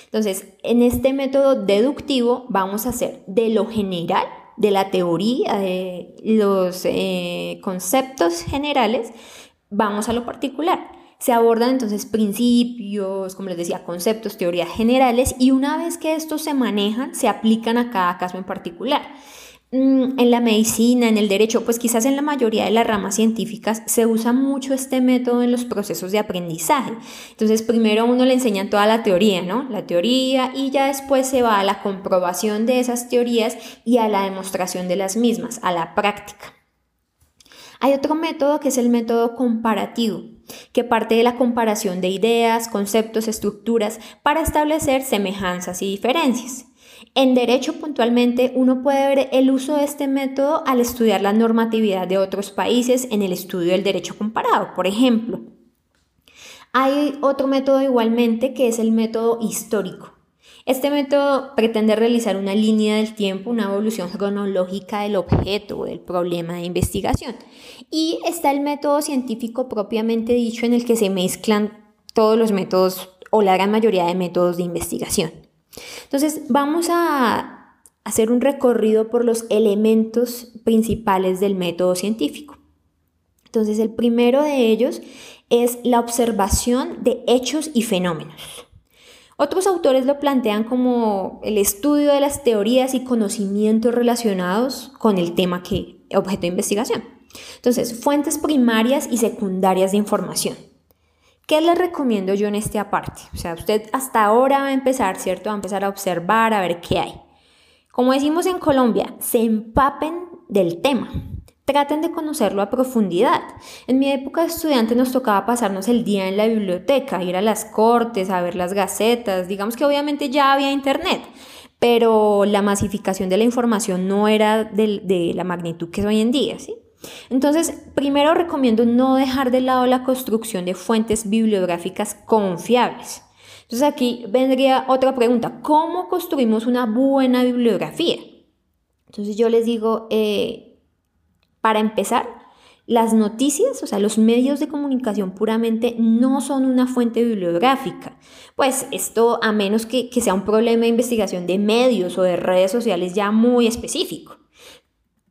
Entonces, 0.04 0.46
en 0.62 0.82
este 0.82 1.12
método 1.12 1.54
deductivo 1.54 2.46
vamos 2.48 2.86
a 2.86 2.90
hacer 2.90 3.22
de 3.26 3.50
lo 3.50 3.66
general, 3.66 4.24
de 4.56 4.70
la 4.70 4.90
teoría, 4.90 5.58
de 5.58 6.16
los 6.22 6.84
eh, 6.84 7.60
conceptos 7.62 8.42
generales, 8.42 9.12
vamos 9.70 10.08
a 10.08 10.12
lo 10.12 10.24
particular. 10.24 10.90
Se 11.18 11.32
abordan 11.32 11.70
entonces 11.70 12.06
principios, 12.06 13.34
como 13.34 13.50
les 13.50 13.58
decía, 13.58 13.84
conceptos, 13.84 14.36
teorías 14.36 14.70
generales 14.70 15.34
y 15.38 15.50
una 15.50 15.76
vez 15.76 15.98
que 15.98 16.14
estos 16.14 16.42
se 16.42 16.54
manejan, 16.54 17.14
se 17.14 17.28
aplican 17.28 17.78
a 17.78 17.90
cada 17.90 18.18
caso 18.18 18.38
en 18.38 18.44
particular. 18.44 19.02
Mm, 19.72 20.18
en 20.18 20.30
la 20.32 20.40
medicina, 20.40 21.08
en 21.08 21.16
el 21.16 21.28
derecho, 21.28 21.64
pues 21.64 21.78
quizás 21.78 22.04
en 22.04 22.16
la 22.16 22.22
mayoría 22.22 22.64
de 22.64 22.72
las 22.72 22.84
ramas 22.84 23.14
científicas 23.14 23.84
se 23.86 24.04
usa 24.04 24.32
mucho 24.32 24.74
este 24.74 25.00
método 25.00 25.44
en 25.44 25.52
los 25.52 25.64
procesos 25.64 26.10
de 26.10 26.18
aprendizaje. 26.18 26.92
Entonces, 27.30 27.62
primero 27.62 28.04
uno 28.04 28.24
le 28.24 28.34
enseñan 28.34 28.68
toda 28.68 28.86
la 28.86 29.04
teoría, 29.04 29.42
¿no? 29.42 29.68
La 29.70 29.86
teoría 29.86 30.52
y 30.56 30.70
ya 30.70 30.88
después 30.88 31.28
se 31.28 31.42
va 31.42 31.60
a 31.60 31.64
la 31.64 31.82
comprobación 31.82 32.66
de 32.66 32.80
esas 32.80 33.08
teorías 33.08 33.56
y 33.84 33.98
a 33.98 34.08
la 34.08 34.24
demostración 34.24 34.88
de 34.88 34.96
las 34.96 35.16
mismas, 35.16 35.60
a 35.62 35.70
la 35.70 35.94
práctica. 35.94 36.52
Hay 37.78 37.94
otro 37.94 38.16
método 38.16 38.58
que 38.58 38.68
es 38.68 38.78
el 38.78 38.88
método 38.90 39.36
comparativo, 39.36 40.22
que 40.72 40.82
parte 40.82 41.14
de 41.14 41.22
la 41.22 41.36
comparación 41.36 42.00
de 42.00 42.08
ideas, 42.08 42.66
conceptos, 42.66 43.28
estructuras 43.28 44.00
para 44.24 44.42
establecer 44.42 45.02
semejanzas 45.02 45.80
y 45.80 45.86
diferencias. 45.86 46.69
En 47.14 47.34
derecho 47.34 47.74
puntualmente 47.74 48.52
uno 48.54 48.82
puede 48.82 49.14
ver 49.14 49.28
el 49.32 49.50
uso 49.50 49.76
de 49.76 49.84
este 49.84 50.06
método 50.06 50.62
al 50.66 50.80
estudiar 50.80 51.22
la 51.22 51.32
normatividad 51.32 52.06
de 52.06 52.18
otros 52.18 52.50
países 52.50 53.08
en 53.10 53.22
el 53.22 53.32
estudio 53.32 53.72
del 53.72 53.82
derecho 53.82 54.16
comparado, 54.16 54.74
por 54.74 54.86
ejemplo. 54.86 55.40
Hay 56.72 57.18
otro 57.20 57.48
método 57.48 57.82
igualmente 57.82 58.54
que 58.54 58.68
es 58.68 58.78
el 58.78 58.92
método 58.92 59.38
histórico. 59.40 60.14
Este 60.66 60.90
método 60.90 61.56
pretende 61.56 61.96
realizar 61.96 62.36
una 62.36 62.54
línea 62.54 62.96
del 62.96 63.14
tiempo, 63.14 63.50
una 63.50 63.64
evolución 63.64 64.10
cronológica 64.10 65.00
del 65.00 65.16
objeto 65.16 65.78
o 65.78 65.84
del 65.86 66.00
problema 66.00 66.54
de 66.54 66.64
investigación. 66.64 67.34
Y 67.90 68.20
está 68.26 68.52
el 68.52 68.60
método 68.60 69.02
científico 69.02 69.68
propiamente 69.68 70.34
dicho 70.34 70.66
en 70.66 70.74
el 70.74 70.84
que 70.84 70.96
se 70.96 71.10
mezclan 71.10 71.92
todos 72.14 72.38
los 72.38 72.52
métodos 72.52 73.08
o 73.30 73.42
la 73.42 73.54
gran 73.54 73.70
mayoría 73.70 74.04
de 74.04 74.14
métodos 74.14 74.58
de 74.58 74.62
investigación. 74.64 75.49
Entonces, 76.04 76.42
vamos 76.48 76.88
a 76.90 77.76
hacer 78.04 78.30
un 78.30 78.40
recorrido 78.40 79.08
por 79.08 79.24
los 79.24 79.44
elementos 79.50 80.52
principales 80.64 81.40
del 81.40 81.54
método 81.54 81.94
científico. 81.94 82.58
Entonces, 83.44 83.78
el 83.78 83.92
primero 83.92 84.42
de 84.42 84.68
ellos 84.68 85.02
es 85.48 85.78
la 85.82 86.00
observación 86.00 87.02
de 87.02 87.24
hechos 87.26 87.70
y 87.74 87.82
fenómenos. 87.82 88.40
Otros 89.36 89.66
autores 89.66 90.06
lo 90.06 90.20
plantean 90.20 90.64
como 90.64 91.40
el 91.42 91.56
estudio 91.56 92.12
de 92.12 92.20
las 92.20 92.44
teorías 92.44 92.94
y 92.94 93.04
conocimientos 93.04 93.94
relacionados 93.94 94.92
con 94.98 95.18
el 95.18 95.34
tema 95.34 95.62
que 95.62 95.96
objeto 96.14 96.42
de 96.42 96.48
investigación. 96.48 97.04
Entonces, 97.56 97.98
fuentes 98.00 98.38
primarias 98.38 99.08
y 99.10 99.16
secundarias 99.16 99.92
de 99.92 99.98
información. 99.98 100.56
¿Qué 101.50 101.60
les 101.60 101.76
recomiendo 101.76 102.32
yo 102.32 102.46
en 102.46 102.54
este 102.54 102.78
aparte? 102.78 103.22
O 103.34 103.36
sea, 103.36 103.54
usted 103.54 103.90
hasta 103.92 104.22
ahora 104.22 104.60
va 104.60 104.66
a 104.66 104.72
empezar, 104.72 105.16
¿cierto? 105.16 105.46
Va 105.50 105.54
a 105.54 105.56
empezar 105.56 105.82
a 105.82 105.88
observar, 105.88 106.54
a 106.54 106.60
ver 106.60 106.80
qué 106.80 107.00
hay. 107.00 107.20
Como 107.90 108.12
decimos 108.12 108.46
en 108.46 108.60
Colombia, 108.60 109.16
se 109.18 109.42
empapen 109.42 110.28
del 110.48 110.80
tema. 110.80 111.10
Traten 111.64 112.02
de 112.02 112.12
conocerlo 112.12 112.62
a 112.62 112.70
profundidad. 112.70 113.40
En 113.88 113.98
mi 113.98 114.12
época 114.12 114.42
de 114.42 114.46
estudiante 114.46 114.94
nos 114.94 115.10
tocaba 115.10 115.44
pasarnos 115.44 115.88
el 115.88 116.04
día 116.04 116.28
en 116.28 116.36
la 116.36 116.46
biblioteca, 116.46 117.20
ir 117.24 117.34
a 117.34 117.42
las 117.42 117.64
cortes, 117.64 118.30
a 118.30 118.42
ver 118.42 118.54
las 118.54 118.72
gacetas. 118.72 119.48
Digamos 119.48 119.74
que 119.74 119.84
obviamente 119.84 120.30
ya 120.30 120.52
había 120.52 120.70
internet, 120.70 121.20
pero 121.80 122.44
la 122.44 122.62
masificación 122.62 123.28
de 123.28 123.38
la 123.38 123.42
información 123.42 124.06
no 124.06 124.28
era 124.28 124.62
de, 124.62 125.00
de 125.02 125.32
la 125.34 125.42
magnitud 125.42 125.90
que 125.90 126.02
es 126.02 126.06
hoy 126.06 126.20
en 126.20 126.30
día, 126.30 126.60
¿sí? 126.60 126.76
Entonces, 127.30 127.82
primero 127.94 128.34
recomiendo 128.34 128.84
no 128.84 129.16
dejar 129.16 129.50
de 129.50 129.60
lado 129.60 129.86
la 129.86 130.04
construcción 130.04 130.64
de 130.64 130.74
fuentes 130.74 131.28
bibliográficas 131.28 132.14
confiables. 132.26 133.22
Entonces 133.62 133.86
aquí 133.86 134.24
vendría 134.28 134.84
otra 134.88 135.14
pregunta, 135.14 135.60
¿cómo 135.62 136.08
construimos 136.08 136.66
una 136.66 136.86
buena 136.86 137.44
bibliografía? 137.44 138.16
Entonces 139.06 139.36
yo 139.36 139.48
les 139.48 139.64
digo, 139.64 140.08
eh, 140.10 140.80
para 141.60 141.78
empezar, 141.78 142.40
las 142.86 143.14
noticias, 143.14 143.80
o 143.84 143.86
sea, 143.86 144.00
los 144.00 144.18
medios 144.18 144.58
de 144.58 144.66
comunicación 144.66 145.30
puramente 145.30 145.94
no 145.96 146.40
son 146.40 146.64
una 146.64 146.88
fuente 146.88 147.22
bibliográfica. 147.22 148.18
Pues 148.56 148.88
esto 148.90 149.38
a 149.40 149.52
menos 149.52 149.86
que, 149.86 150.10
que 150.10 150.20
sea 150.20 150.34
un 150.34 150.44
problema 150.44 150.82
de 150.82 150.88
investigación 150.88 151.46
de 151.46 151.60
medios 151.60 152.18
o 152.18 152.22
de 152.22 152.34
redes 152.34 152.72
sociales 152.72 153.14
ya 153.14 153.30
muy 153.30 153.68
específico. 153.68 154.39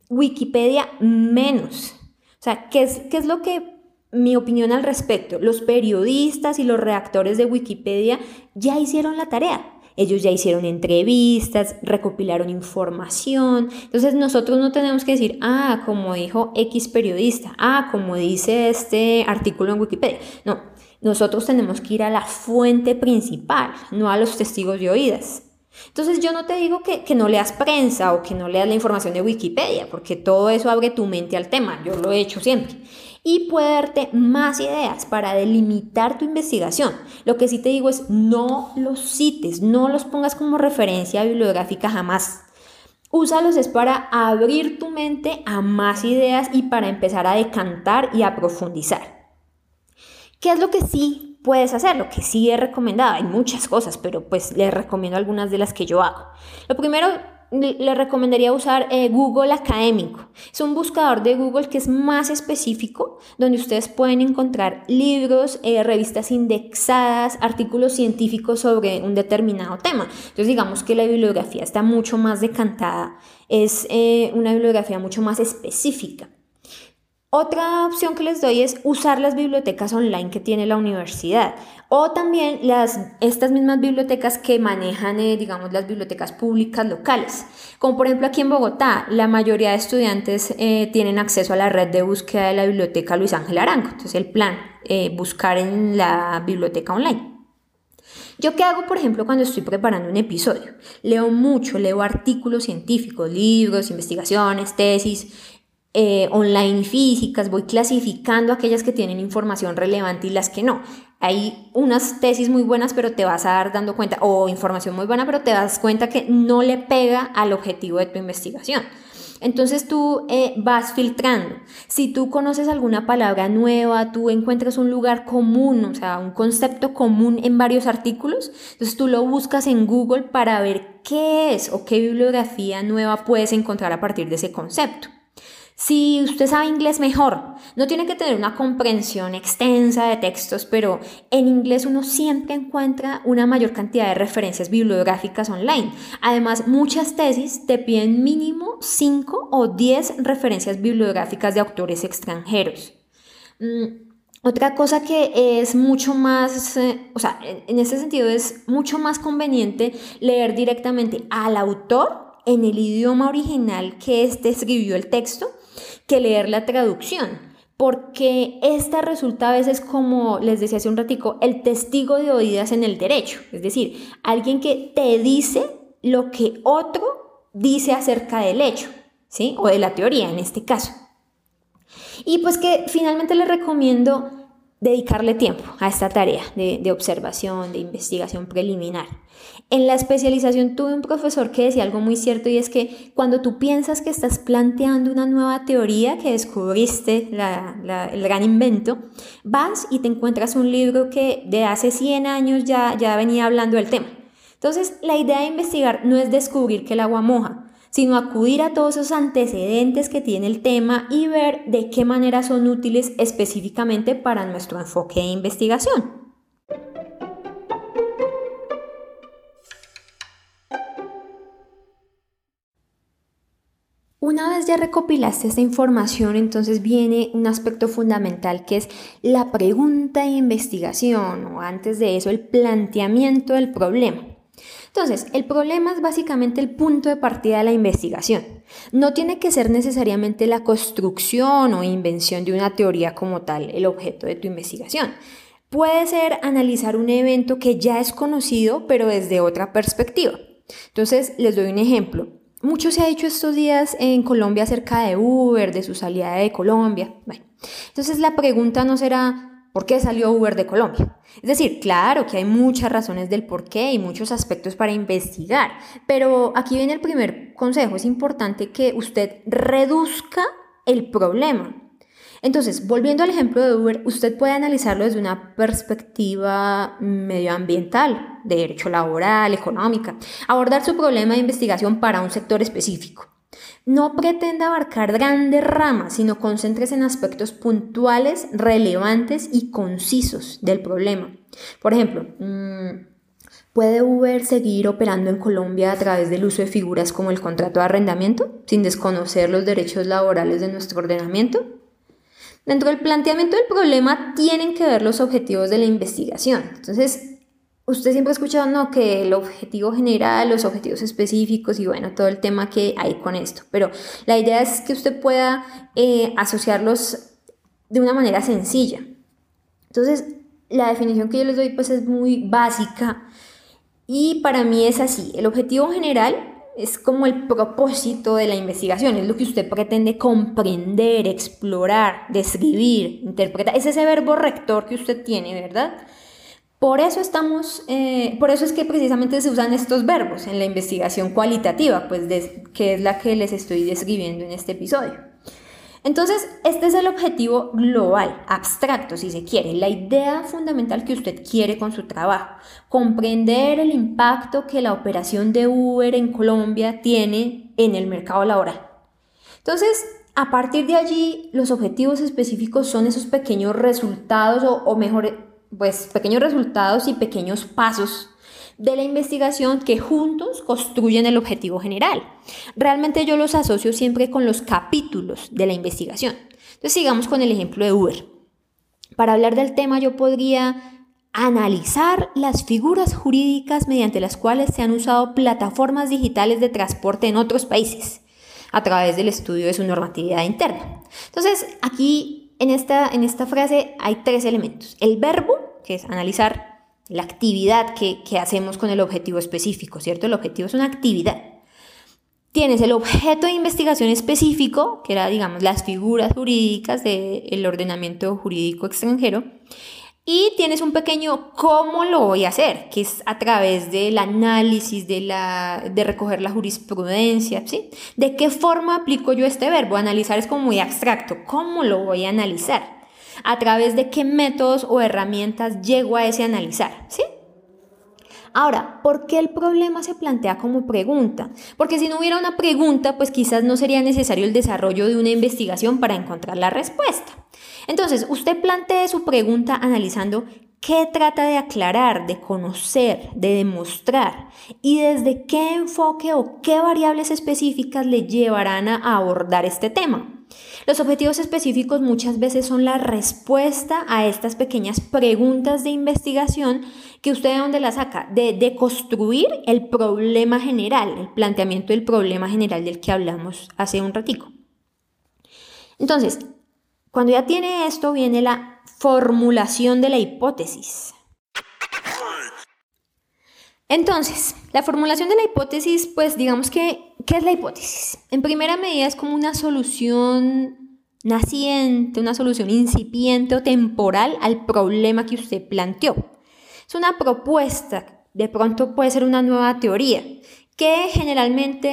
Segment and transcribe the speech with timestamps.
[0.09, 1.95] Wikipedia menos.
[2.33, 3.79] O sea, ¿qué es, qué es lo que
[4.11, 5.39] mi opinión al respecto?
[5.39, 8.19] Los periodistas y los redactores de Wikipedia
[8.55, 9.79] ya hicieron la tarea.
[9.95, 13.69] Ellos ya hicieron entrevistas, recopilaron información.
[13.83, 19.25] Entonces nosotros no tenemos que decir, ah, como dijo X periodista, ah, como dice este
[19.27, 20.19] artículo en Wikipedia.
[20.45, 20.61] No,
[21.01, 25.48] nosotros tenemos que ir a la fuente principal, no a los testigos de oídas.
[25.87, 29.13] Entonces yo no te digo que, no leas prensa o que no leas la información
[29.13, 32.81] de Wikipedia, porque todo eso abre tu mente al tema, yo lo he hecho siempre.
[33.23, 36.93] Y puede darte más ideas para delimitar tu investigación.
[37.25, 41.89] Lo que sí te digo es no los cites, no los pongas como referencia bibliográfica
[41.89, 42.43] jamás.
[43.11, 48.23] Úsalos es para abrir tu mente a más ideas y para empezar a decantar y
[48.23, 49.31] a profundizar.
[50.39, 53.15] ¿Qué es lo que sí puedes hacer, lo que sí es recomendado.
[53.15, 56.25] Hay muchas cosas, pero pues les recomiendo algunas de las que yo hago.
[56.67, 57.07] Lo primero,
[57.51, 60.29] le recomendaría usar eh, Google Académico.
[60.53, 65.81] Es un buscador de Google que es más específico, donde ustedes pueden encontrar libros, eh,
[65.83, 70.03] revistas indexadas, artículos científicos sobre un determinado tema.
[70.03, 73.17] Entonces digamos que la bibliografía está mucho más decantada,
[73.47, 76.29] es eh, una bibliografía mucho más específica.
[77.31, 81.53] Otra opción que les doy es usar las bibliotecas online que tiene la universidad
[81.87, 87.45] o también las, estas mismas bibliotecas que manejan, eh, digamos, las bibliotecas públicas locales.
[87.77, 91.69] Como por ejemplo aquí en Bogotá, la mayoría de estudiantes eh, tienen acceso a la
[91.69, 93.89] red de búsqueda de la biblioteca Luis Ángel Arango.
[93.89, 97.29] Entonces el plan, eh, buscar en la biblioteca online.
[98.39, 100.71] ¿Yo qué hago, por ejemplo, cuando estoy preparando un episodio?
[101.03, 105.58] Leo mucho, leo artículos científicos, libros, investigaciones, tesis,
[105.93, 110.81] eh, online físicas, voy clasificando aquellas que tienen información relevante y las que no.
[111.19, 115.05] Hay unas tesis muy buenas, pero te vas a dar dando cuenta, o información muy
[115.05, 118.83] buena, pero te das cuenta que no le pega al objetivo de tu investigación.
[119.41, 121.55] Entonces tú eh, vas filtrando.
[121.87, 126.93] Si tú conoces alguna palabra nueva, tú encuentras un lugar común, o sea, un concepto
[126.93, 131.85] común en varios artículos, entonces tú lo buscas en Google para ver qué es o
[131.85, 135.07] qué bibliografía nueva puedes encontrar a partir de ese concepto.
[135.81, 137.41] Si usted sabe inglés mejor,
[137.77, 140.99] no tiene que tener una comprensión extensa de textos, pero
[141.31, 145.93] en inglés uno siempre encuentra una mayor cantidad de referencias bibliográficas online.
[146.19, 152.91] Además, muchas tesis te piden mínimo 5 o 10 referencias bibliográficas de autores extranjeros.
[153.59, 154.09] Mm,
[154.41, 159.17] otra cosa que es mucho más, eh, o sea, en ese sentido es mucho más
[159.17, 165.47] conveniente leer directamente al autor en el idioma original que éste escribió el texto
[166.09, 167.39] que leer la traducción,
[167.77, 172.73] porque esta resulta a veces como les decía hace un ratico, el testigo de oídas
[172.73, 175.65] en el derecho, es decir, alguien que te dice
[176.01, 178.89] lo que otro dice acerca del hecho,
[179.29, 179.55] ¿sí?
[179.57, 180.91] O de la teoría en este caso.
[182.25, 184.29] Y pues que finalmente les recomiendo
[184.79, 189.07] dedicarle tiempo a esta tarea de, observación, de investigación preliminar.
[189.71, 193.41] En la especialización tuve un profesor que decía algo muy cierto y es que cuando
[193.41, 198.97] tú piensas que estás planteando una nueva teoría, que descubriste el gran invento,
[199.43, 203.77] vas y te encuentras un libro que de hace 100 años ya, ya venía hablando
[203.77, 204.07] del tema.
[204.55, 208.73] Entonces, la idea de investigar no es descubrir que el agua moja, sino acudir a
[208.73, 214.15] todos esos antecedentes que tiene el tema y ver de qué manera son útiles específicamente
[214.15, 216.28] para nuestro enfoque de investigación.
[224.67, 228.89] Ya recopilaste esta información, entonces viene un aspecto fundamental que es
[229.21, 234.35] la pregunta de investigación o antes de eso el planteamiento del problema.
[234.87, 238.43] Entonces, el problema es básicamente el punto de partida de la investigación.
[238.91, 243.85] No tiene que ser necesariamente la construcción o invención de una teoría como tal el
[243.85, 245.13] objeto de tu investigación.
[245.69, 250.37] Puede ser analizar un evento que ya es conocido, pero desde otra perspectiva.
[250.87, 252.38] Entonces, les doy un ejemplo.
[252.61, 256.51] Mucho se ha dicho estos días en Colombia acerca de Uber, de su salida de
[256.51, 257.13] Colombia.
[257.25, 257.45] Bueno,
[257.87, 261.17] entonces la pregunta no será ¿por qué salió Uber de Colombia?
[261.41, 265.71] Es decir, claro que hay muchas razones del por qué y muchos aspectos para investigar,
[266.05, 267.95] pero aquí viene el primer consejo.
[267.95, 270.43] Es importante que usted reduzca
[270.85, 271.88] el problema.
[272.41, 278.89] Entonces, volviendo al ejemplo de Uber, usted puede analizarlo desde una perspectiva medioambiental, de derecho
[278.89, 280.15] laboral, económica,
[280.47, 283.27] abordar su problema de investigación para un sector específico.
[283.85, 291.35] No pretenda abarcar grandes ramas, sino concéntrese en aspectos puntuales, relevantes y concisos del problema.
[291.81, 293.07] Por ejemplo, mm,
[293.73, 297.79] ¿puede Uber seguir operando en Colombia a través del uso de figuras como el contrato
[297.79, 301.78] de arrendamiento, sin desconocer los derechos laborales de nuestro ordenamiento?
[302.69, 306.61] Dentro del planteamiento del problema tienen que ver los objetivos de la investigación.
[306.75, 307.39] Entonces,
[307.85, 308.91] usted siempre ha escuchado, ¿no?
[308.91, 313.35] Que el objetivo general, los objetivos específicos y bueno, todo el tema que hay con
[313.35, 313.63] esto.
[313.71, 313.89] Pero
[314.27, 317.31] la idea es que usted pueda eh, asociarlos
[317.89, 318.99] de una manera sencilla.
[319.87, 320.25] Entonces,
[320.69, 323.23] la definición que yo les doy pues es muy básica
[324.05, 325.31] y para mí es así.
[325.33, 330.17] El objetivo general es como el propósito de la investigación, es lo que usted pretende
[330.17, 333.75] comprender, explorar, describir, interpretar.
[333.75, 335.97] Es ese verbo rector que usted tiene, ¿verdad?
[336.79, 340.63] Por eso estamos, eh, por eso es que precisamente se usan estos verbos en la
[340.63, 342.21] investigación cualitativa, pues
[342.73, 345.28] que es la que les estoy describiendo en este episodio.
[346.03, 351.43] Entonces, este es el objetivo global, abstracto si se quiere, la idea fundamental que usted
[351.43, 352.55] quiere con su trabajo,
[352.87, 358.87] comprender el impacto que la operación de Uber en Colombia tiene en el mercado laboral.
[359.57, 366.09] Entonces, a partir de allí, los objetivos específicos son esos pequeños resultados o, mejor, pues
[366.13, 368.29] pequeños resultados y pequeños pasos
[368.79, 372.23] de la investigación que juntos construyen el objetivo general.
[372.75, 376.33] Realmente yo los asocio siempre con los capítulos de la investigación.
[376.75, 378.25] Entonces sigamos con el ejemplo de Uber.
[379.17, 384.91] Para hablar del tema yo podría analizar las figuras jurídicas mediante las cuales se han
[384.91, 388.21] usado plataformas digitales de transporte en otros países
[388.71, 391.03] a través del estudio de su normatividad interna.
[391.27, 394.95] Entonces, aquí en esta, en esta frase hay tres elementos.
[395.01, 396.68] El verbo, que es analizar
[397.09, 400.27] la actividad que, hacemos con el objetivo específico, ¿cierto?
[400.27, 401.43] El objetivo es una actividad.
[402.51, 408.85] Tienes el objeto de investigación específico, que era, digamos, las figuras jurídicas del ordenamiento jurídico
[408.85, 409.43] extranjero,
[410.23, 415.07] y tienes un pequeño cómo lo voy a hacer, que es a través del análisis,
[415.07, 417.89] de, la, de recoger la jurisprudencia, ¿sí?
[418.15, 419.95] ¿De qué forma aplico yo este verbo?
[419.95, 422.98] Analizar es como muy abstracto, ¿cómo lo voy a analizar?
[423.43, 427.23] A través de qué métodos o herramientas llego a ese analizar, ¿sí?
[428.53, 431.51] Ahora, ¿por qué el problema se plantea como pregunta?
[431.77, 435.29] Porque si no hubiera una pregunta, pues quizás no sería necesario el desarrollo de una
[435.29, 437.45] investigación para encontrar la respuesta.
[437.87, 440.45] Entonces, usted plantee su pregunta analizando
[440.81, 444.49] qué trata de aclarar, de conocer, de demostrar
[444.81, 450.38] y desde qué enfoque o qué variables específicas le llevarán a abordar este tema.
[450.87, 456.81] Los objetivos específicos muchas veces son la respuesta a estas pequeñas preguntas de investigación
[457.21, 462.49] que usted de dónde la saca, de, construir el problema general, el planteamiento del problema
[462.49, 464.51] general del que hablamos hace un ratico.
[465.97, 466.39] Entonces,
[467.11, 471.13] cuando ya tiene esto, viene la formulación de la hipótesis.
[473.89, 478.19] Entonces, la formulación de la hipótesis, pues digamos que, ¿qué es la hipótesis?
[478.29, 485.25] En primera medida es como una solución naciente, una solución incipiente o temporal al problema
[485.25, 486.15] que usted planteó.
[486.87, 490.23] Es una propuesta, de pronto puede ser una nueva teoría,
[490.75, 491.89] que generalmente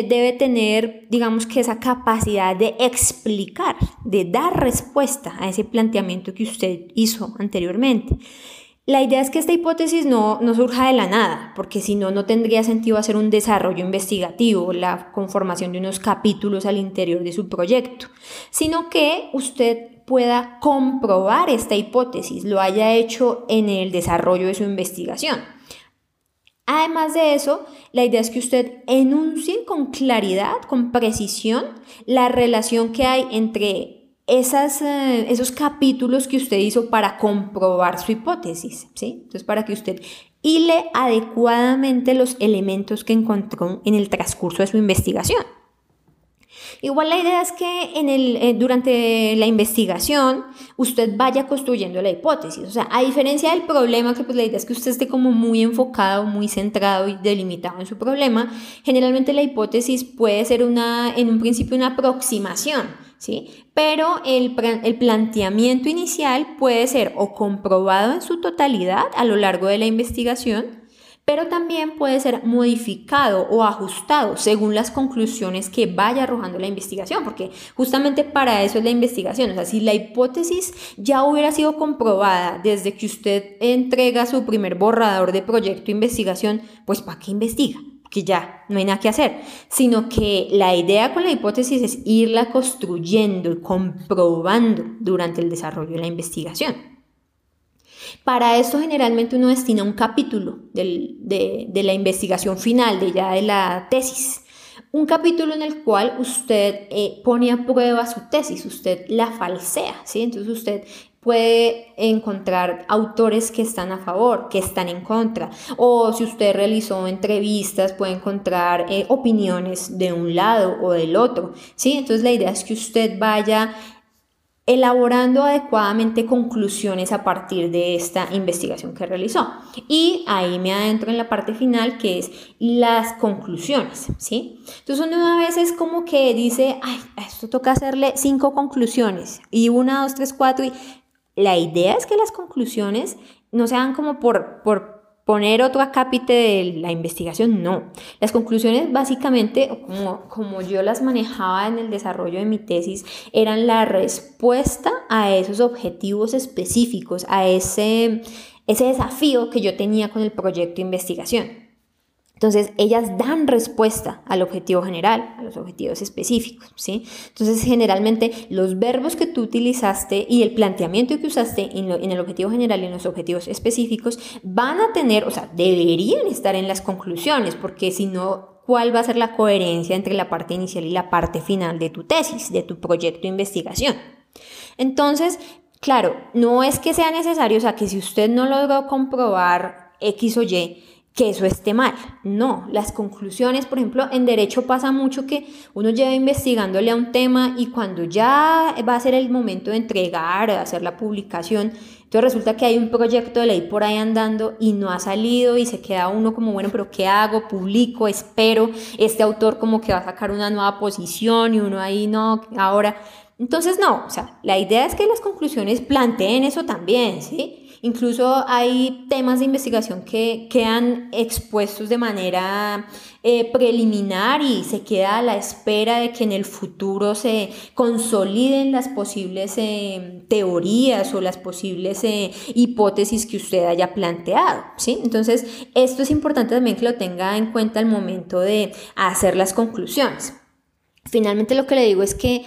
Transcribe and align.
eh, 0.00 0.04
debe 0.04 0.32
tener, 0.34 1.08
digamos 1.10 1.46
que 1.46 1.60
esa 1.60 1.80
capacidad 1.80 2.54
de 2.54 2.76
explicar, 2.78 3.74
de 4.04 4.26
dar 4.26 4.60
respuesta 4.60 5.34
a 5.40 5.48
ese 5.48 5.64
planteamiento 5.64 6.34
que 6.34 6.44
usted 6.44 6.82
hizo 6.94 7.34
anteriormente. 7.38 8.16
La 8.84 9.00
idea 9.00 9.20
es 9.20 9.30
que 9.30 9.38
esta 9.38 9.52
hipótesis 9.52 10.06
no, 10.06 10.40
no 10.40 10.54
surja 10.54 10.88
de 10.88 10.92
la 10.92 11.06
nada, 11.06 11.52
porque 11.54 11.80
si 11.80 11.94
no, 11.94 12.10
no 12.10 12.24
tendría 12.24 12.64
sentido 12.64 12.96
hacer 12.96 13.16
un 13.16 13.30
desarrollo 13.30 13.84
investigativo, 13.84 14.72
la 14.72 15.12
conformación 15.12 15.70
de 15.70 15.78
unos 15.78 16.00
capítulos 16.00 16.66
al 16.66 16.76
interior 16.76 17.22
de 17.22 17.32
su 17.32 17.48
proyecto, 17.48 18.08
sino 18.50 18.90
que 18.90 19.30
usted 19.34 20.02
pueda 20.04 20.58
comprobar 20.60 21.48
esta 21.48 21.76
hipótesis, 21.76 22.42
lo 22.42 22.60
haya 22.60 22.92
hecho 22.92 23.46
en 23.48 23.68
el 23.68 23.92
desarrollo 23.92 24.48
de 24.48 24.54
su 24.54 24.64
investigación. 24.64 25.38
Además 26.66 27.14
de 27.14 27.34
eso, 27.34 27.64
la 27.92 28.04
idea 28.04 28.20
es 28.20 28.30
que 28.30 28.40
usted 28.40 28.82
enuncie 28.88 29.64
con 29.64 29.92
claridad, 29.92 30.56
con 30.68 30.90
precisión, 30.90 31.66
la 32.04 32.28
relación 32.28 32.92
que 32.92 33.04
hay 33.04 33.28
entre 33.30 34.01
esas, 34.38 34.80
eh, 34.80 35.26
esos 35.30 35.52
capítulos 35.52 36.26
que 36.26 36.38
usted 36.38 36.58
hizo 36.58 36.88
para 36.88 37.18
comprobar 37.18 37.98
su 37.98 38.12
hipótesis, 38.12 38.88
¿sí? 38.94 39.18
Entonces, 39.18 39.44
para 39.44 39.64
que 39.64 39.74
usted 39.74 40.00
hile 40.40 40.86
adecuadamente 40.94 42.14
los 42.14 42.36
elementos 42.40 43.04
que 43.04 43.12
encontró 43.12 43.82
en 43.84 43.94
el 43.94 44.08
transcurso 44.08 44.62
de 44.62 44.68
su 44.68 44.78
investigación. 44.78 45.42
Igual 46.80 47.10
la 47.10 47.18
idea 47.18 47.42
es 47.42 47.52
que 47.52 47.92
en 47.94 48.08
el, 48.08 48.36
eh, 48.36 48.56
durante 48.58 49.36
la 49.36 49.46
investigación 49.46 50.44
usted 50.76 51.16
vaya 51.16 51.46
construyendo 51.46 52.02
la 52.02 52.10
hipótesis. 52.10 52.64
O 52.64 52.70
sea, 52.70 52.88
a 52.90 53.02
diferencia 53.02 53.50
del 53.50 53.62
problema, 53.62 54.14
que 54.14 54.24
pues 54.24 54.36
la 54.36 54.42
idea 54.42 54.56
es 54.56 54.64
que 54.64 54.72
usted 54.72 54.90
esté 54.90 55.06
como 55.06 55.30
muy 55.30 55.62
enfocado, 55.62 56.24
muy 56.24 56.48
centrado 56.48 57.06
y 57.06 57.16
delimitado 57.22 57.78
en 57.78 57.86
su 57.86 57.98
problema, 57.98 58.52
generalmente 58.82 59.32
la 59.32 59.42
hipótesis 59.42 60.02
puede 60.02 60.44
ser 60.44 60.64
una, 60.64 61.14
en 61.14 61.28
un 61.28 61.38
principio 61.38 61.76
una 61.76 61.88
aproximación. 61.88 63.01
¿Sí? 63.22 63.68
Pero 63.72 64.20
el, 64.24 64.56
el 64.82 64.96
planteamiento 64.96 65.88
inicial 65.88 66.56
puede 66.58 66.88
ser 66.88 67.12
o 67.14 67.34
comprobado 67.34 68.14
en 68.14 68.20
su 68.20 68.40
totalidad 68.40 69.04
a 69.14 69.24
lo 69.24 69.36
largo 69.36 69.68
de 69.68 69.78
la 69.78 69.86
investigación, 69.86 70.82
pero 71.24 71.46
también 71.46 71.98
puede 71.98 72.18
ser 72.18 72.44
modificado 72.44 73.46
o 73.48 73.62
ajustado 73.62 74.36
según 74.36 74.74
las 74.74 74.90
conclusiones 74.90 75.70
que 75.70 75.86
vaya 75.86 76.24
arrojando 76.24 76.58
la 76.58 76.66
investigación, 76.66 77.22
porque 77.22 77.52
justamente 77.76 78.24
para 78.24 78.64
eso 78.64 78.78
es 78.78 78.84
la 78.84 78.90
investigación. 78.90 79.52
O 79.52 79.54
sea, 79.54 79.66
si 79.66 79.78
la 79.78 79.94
hipótesis 79.94 80.74
ya 80.96 81.22
hubiera 81.22 81.52
sido 81.52 81.76
comprobada 81.76 82.60
desde 82.64 82.94
que 82.94 83.06
usted 83.06 83.56
entrega 83.60 84.26
su 84.26 84.44
primer 84.44 84.74
borrador 84.74 85.30
de 85.30 85.42
proyecto 85.42 85.84
de 85.84 85.92
investigación, 85.92 86.62
pues 86.86 87.02
¿para 87.02 87.20
qué 87.20 87.30
investiga? 87.30 87.78
Que 88.12 88.24
ya 88.24 88.64
no 88.68 88.78
hay 88.78 88.84
nada 88.84 89.00
que 89.00 89.08
hacer, 89.08 89.40
sino 89.68 90.08
que 90.08 90.48
la 90.50 90.76
idea 90.76 91.14
con 91.14 91.24
la 91.24 91.30
hipótesis 91.30 91.82
es 91.82 91.98
irla 92.04 92.50
construyendo 92.50 93.50
y 93.50 93.60
comprobando 93.60 94.84
durante 95.00 95.40
el 95.40 95.48
desarrollo 95.48 95.92
de 95.92 96.00
la 96.00 96.06
investigación. 96.06 96.74
Para 98.22 98.58
eso 98.58 98.78
generalmente 98.80 99.36
uno 99.36 99.48
destina 99.48 99.82
un 99.82 99.94
capítulo 99.94 100.58
de, 100.74 101.70
la 101.74 101.92
investigación 101.94 102.58
final, 102.58 103.00
de 103.00 103.12
ya 103.12 103.32
de 103.32 103.42
la 103.42 103.86
tesis. 103.90 104.42
Un 104.90 105.06
capítulo 105.06 105.54
en 105.54 105.62
el 105.62 105.82
cual 105.82 106.16
usted 106.18 106.86
eh, 106.90 107.22
pone 107.24 107.50
a 107.50 107.64
prueba 107.64 108.06
su 108.06 108.28
tesis, 108.30 108.66
usted 108.66 109.06
la 109.08 109.32
falsea, 109.32 110.02
¿sí? 110.04 110.20
Entonces 110.20 110.52
usted 110.52 110.84
puede 111.22 111.94
encontrar 111.96 112.84
autores 112.88 113.52
que 113.52 113.62
están 113.62 113.92
a 113.92 113.98
favor, 113.98 114.48
que 114.48 114.58
están 114.58 114.88
en 114.88 115.02
contra, 115.02 115.50
o 115.76 116.12
si 116.12 116.24
usted 116.24 116.54
realizó 116.54 117.06
entrevistas, 117.06 117.92
puede 117.92 118.14
encontrar 118.14 118.86
eh, 118.88 119.06
opiniones 119.08 119.98
de 119.98 120.12
un 120.12 120.34
lado 120.34 120.78
o 120.82 120.90
del 120.90 121.14
otro, 121.14 121.52
¿sí? 121.76 121.92
Entonces 121.92 122.24
la 122.24 122.32
idea 122.32 122.50
es 122.50 122.64
que 122.64 122.74
usted 122.74 123.18
vaya 123.20 123.74
elaborando 124.64 125.42
adecuadamente 125.42 126.24
conclusiones 126.24 127.10
a 127.10 127.24
partir 127.24 127.70
de 127.72 127.96
esta 127.96 128.28
investigación 128.32 128.94
que 128.94 129.06
realizó. 129.06 129.50
Y 129.88 130.24
ahí 130.28 130.58
me 130.60 130.72
adentro 130.72 131.10
en 131.10 131.18
la 131.18 131.28
parte 131.28 131.52
final 131.54 131.98
que 131.98 132.18
es 132.18 132.30
las 132.60 133.14
conclusiones, 133.14 134.08
¿sí? 134.18 134.60
Entonces 134.78 135.04
uno 135.04 135.26
a 135.26 135.36
veces 135.38 135.72
como 135.72 136.04
que 136.04 136.32
dice, 136.34 136.78
ay, 136.82 137.00
esto 137.26 137.48
toca 137.48 137.72
hacerle 137.72 138.12
cinco 138.14 138.54
conclusiones 138.54 139.40
y 139.50 139.68
una, 139.68 140.02
dos, 140.02 140.14
tres, 140.14 140.32
cuatro 140.32 140.64
y 140.64 140.72
la 141.36 141.56
idea 141.56 141.94
es 141.94 142.06
que 142.06 142.16
las 142.16 142.32
conclusiones 142.32 143.16
no 143.50 143.66
sean 143.66 143.94
como 143.94 144.20
por, 144.20 144.62
por 144.62 145.02
poner 145.24 145.62
otro 145.62 145.80
acápite 145.80 146.32
de 146.32 146.74
la 146.78 146.90
investigación, 146.90 147.62
no. 147.62 147.90
Las 148.20 148.32
conclusiones 148.32 148.90
básicamente, 148.90 149.68
como, 149.86 150.28
como 150.28 150.62
yo 150.62 150.82
las 150.82 151.02
manejaba 151.02 151.68
en 151.68 151.78
el 151.78 151.90
desarrollo 151.90 152.38
de 152.38 152.44
mi 152.44 152.58
tesis, 152.58 153.04
eran 153.32 153.66
la 153.66 153.84
respuesta 153.84 154.90
a 155.08 155.34
esos 155.34 155.60
objetivos 155.60 156.34
específicos, 156.34 157.24
a 157.28 157.46
ese, 157.46 158.22
ese 158.66 158.84
desafío 158.84 159.50
que 159.50 159.60
yo 159.60 159.76
tenía 159.76 160.10
con 160.10 160.22
el 160.22 160.32
proyecto 160.32 160.76
de 160.76 160.82
investigación. 160.82 161.61
Entonces, 162.42 162.72
ellas 162.76 163.16
dan 163.18 163.46
respuesta 163.46 164.20
al 164.26 164.42
objetivo 164.42 164.82
general, 164.82 165.36
a 165.38 165.44
los 165.44 165.56
objetivos 165.56 166.02
específicos, 166.02 166.72
¿sí? 166.74 167.04
Entonces, 167.28 167.62
generalmente 167.62 168.32
los 168.50 168.80
verbos 168.80 169.14
que 169.14 169.28
tú 169.28 169.42
utilizaste 169.42 170.26
y 170.28 170.42
el 170.42 170.52
planteamiento 170.52 171.16
que 171.20 171.28
usaste 171.28 171.70
en, 171.78 171.92
el 171.92 172.18
objetivo 172.18 172.50
general 172.50 172.82
y 172.82 172.86
en 172.86 172.90
los 172.90 173.06
objetivos 173.06 173.46
específicos 173.46 174.18
van 174.42 174.80
a 174.80 174.92
tener, 174.92 175.22
o 175.22 175.30
sea, 175.30 175.52
deberían 175.54 176.26
estar 176.26 176.56
en 176.56 176.66
las 176.66 176.80
conclusiones, 176.80 177.54
porque 177.54 177.92
si 177.92 178.06
no, 178.06 178.60
¿cuál 178.66 178.92
va 178.92 178.98
a 178.98 179.04
ser 179.04 179.18
la 179.18 179.36
coherencia 179.36 179.94
entre 179.94 180.14
la 180.14 180.28
parte 180.28 180.54
inicial 180.54 180.84
y 180.84 180.90
la 180.90 181.10
parte 181.10 181.40
final 181.40 181.78
de 181.78 181.90
tu 181.90 182.02
tesis, 182.02 182.50
de 182.50 182.64
tu 182.64 182.80
proyecto 182.80 183.20
de 183.22 183.28
investigación? 183.28 183.94
Entonces, 184.78 185.38
claro, 185.78 186.16
no 186.34 186.64
es 186.64 186.80
que 186.80 186.92
sea 186.92 187.12
necesario, 187.12 187.58
o 187.58 187.60
sea, 187.60 187.76
que 187.76 187.86
si 187.86 187.98
usted 187.98 188.28
no 188.28 188.46
logró 188.46 188.88
comprobar 188.88 189.92
X 190.00 190.36
o 190.38 190.42
Y, 190.42 190.82
que 191.14 191.28
eso 191.28 191.44
esté 191.44 191.74
mal. 191.74 191.94
No, 192.24 192.66
las 192.70 192.92
conclusiones, 192.92 193.66
por 193.66 193.78
ejemplo, 193.78 194.08
en 194.12 194.24
derecho 194.24 194.66
pasa 194.66 194.92
mucho 194.92 195.26
que 195.26 195.46
uno 195.74 195.90
lleva 195.90 196.14
investigándole 196.14 196.90
a 196.90 196.96
un 196.96 197.12
tema 197.12 197.54
y 197.58 197.66
cuando 197.66 198.04
ya 198.04 198.74
va 198.88 198.96
a 198.96 199.00
ser 199.00 199.14
el 199.14 199.30
momento 199.30 199.70
de 199.70 199.76
entregar, 199.76 200.50
de 200.50 200.56
hacer 200.56 200.82
la 200.82 200.96
publicación, 200.96 201.72
entonces 202.12 202.32
resulta 202.34 202.56
que 202.56 202.66
hay 202.66 202.76
un 202.76 202.90
proyecto 202.90 203.40
de 203.40 203.46
ley 203.46 203.60
por 203.62 203.84
ahí 203.84 203.96
andando 203.96 204.54
y 204.60 204.74
no 204.74 204.90
ha 204.90 204.98
salido 204.98 205.56
y 205.56 205.64
se 205.64 205.80
queda 205.80 206.08
uno 206.08 206.34
como, 206.34 206.52
bueno, 206.52 206.68
pero 206.70 206.90
¿qué 206.90 207.06
hago? 207.06 207.48
Publico, 207.48 208.06
espero, 208.06 208.70
este 208.98 209.22
autor 209.22 209.58
como 209.58 209.80
que 209.80 209.92
va 209.92 209.98
a 210.00 210.04
sacar 210.04 210.30
una 210.30 210.50
nueva 210.50 210.78
posición 210.78 211.54
y 211.54 211.60
uno 211.60 211.80
ahí 211.80 212.06
no, 212.06 212.42
ahora... 212.56 212.96
Entonces 213.38 213.78
no, 213.80 214.04
o 214.06 214.10
sea, 214.10 214.38
la 214.44 214.56
idea 214.56 214.86
es 214.86 214.94
que 214.94 215.04
las 215.04 215.20
conclusiones 215.20 215.80
planteen 215.80 216.44
eso 216.44 216.64
también, 216.64 217.22
¿sí? 217.22 217.61
Incluso 217.84 218.44
hay 218.46 219.06
temas 219.08 219.40
de 219.40 219.46
investigación 219.46 220.04
que 220.04 220.46
quedan 220.48 221.08
expuestos 221.10 221.88
de 221.88 221.98
manera 221.98 222.86
eh, 223.24 223.50
preliminar 223.50 224.40
y 224.40 224.62
se 224.62 224.82
queda 224.82 225.18
a 225.18 225.22
la 225.22 225.36
espera 225.36 225.98
de 225.98 226.12
que 226.12 226.22
en 226.22 226.30
el 226.30 226.44
futuro 226.44 227.16
se 227.16 227.50
consoliden 227.74 228.70
las 228.70 228.86
posibles 228.86 229.54
eh, 229.58 230.24
teorías 230.28 231.12
o 231.12 231.20
las 231.20 231.38
posibles 231.38 232.04
eh, 232.04 232.30
hipótesis 232.54 233.26
que 233.26 233.38
usted 233.38 233.64
haya 233.64 233.94
planteado. 233.94 234.62
¿sí? 234.76 235.00
Entonces, 235.02 235.66
esto 235.74 236.04
es 236.04 236.12
importante 236.12 236.54
también 236.54 236.76
que 236.76 236.84
lo 236.84 236.94
tenga 236.94 237.36
en 237.36 237.50
cuenta 237.50 237.80
al 237.80 237.86
momento 237.86 238.38
de 238.38 238.72
hacer 238.94 239.34
las 239.34 239.52
conclusiones. 239.52 240.34
Finalmente, 241.04 241.56
lo 241.56 241.66
que 241.66 241.74
le 241.74 241.86
digo 241.86 242.04
es 242.04 242.14
que 242.14 242.44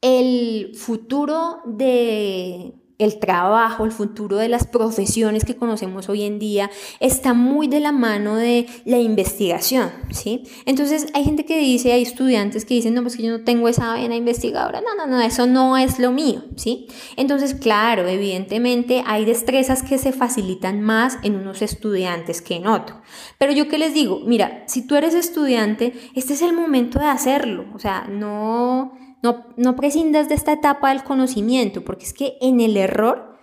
el 0.00 0.74
futuro 0.74 1.58
de 1.64 2.74
el 2.98 3.18
trabajo, 3.18 3.84
el 3.84 3.92
futuro 3.92 4.36
de 4.36 4.48
las 4.48 4.66
profesiones 4.66 5.44
que 5.44 5.56
conocemos 5.56 6.08
hoy 6.08 6.22
en 6.22 6.38
día 6.38 6.70
está 7.00 7.34
muy 7.34 7.66
de 7.66 7.80
la 7.80 7.92
mano 7.92 8.36
de 8.36 8.66
la 8.84 8.98
investigación, 8.98 9.90
¿sí? 10.10 10.44
Entonces 10.64 11.08
hay 11.12 11.24
gente 11.24 11.44
que 11.44 11.58
dice, 11.58 11.92
hay 11.92 12.02
estudiantes 12.02 12.64
que 12.64 12.74
dicen, 12.74 12.94
no, 12.94 13.02
pues 13.02 13.16
que 13.16 13.24
yo 13.24 13.30
no 13.30 13.44
tengo 13.44 13.68
esa 13.68 13.94
vena 13.94 14.14
investigadora, 14.14 14.80
no, 14.80 14.94
no, 14.94 15.10
no, 15.10 15.20
eso 15.20 15.46
no 15.46 15.76
es 15.76 15.98
lo 15.98 16.12
mío, 16.12 16.44
¿sí? 16.56 16.86
Entonces, 17.16 17.54
claro, 17.54 18.06
evidentemente 18.06 19.02
hay 19.06 19.24
destrezas 19.24 19.82
que 19.82 19.98
se 19.98 20.12
facilitan 20.12 20.80
más 20.80 21.18
en 21.22 21.34
unos 21.34 21.62
estudiantes 21.62 22.42
que 22.42 22.54
en 22.54 22.66
otros. 22.66 22.98
Pero 23.38 23.52
yo 23.52 23.68
qué 23.68 23.78
les 23.78 23.92
digo, 23.92 24.20
mira, 24.24 24.64
si 24.68 24.86
tú 24.86 24.94
eres 24.94 25.14
estudiante, 25.14 25.94
este 26.14 26.34
es 26.34 26.42
el 26.42 26.52
momento 26.52 27.00
de 27.00 27.06
hacerlo, 27.06 27.66
o 27.74 27.78
sea, 27.78 28.06
no 28.08 28.92
no, 29.56 29.76
prescindas 29.76 30.28
de 30.28 30.34
esta 30.34 30.52
etapa 30.52 30.90
del 30.90 31.02
conocimiento, 31.02 31.82
porque 31.82 32.04
es 32.04 32.12
que 32.12 32.36
en 32.40 32.60
el 32.60 32.76
error 32.76 33.38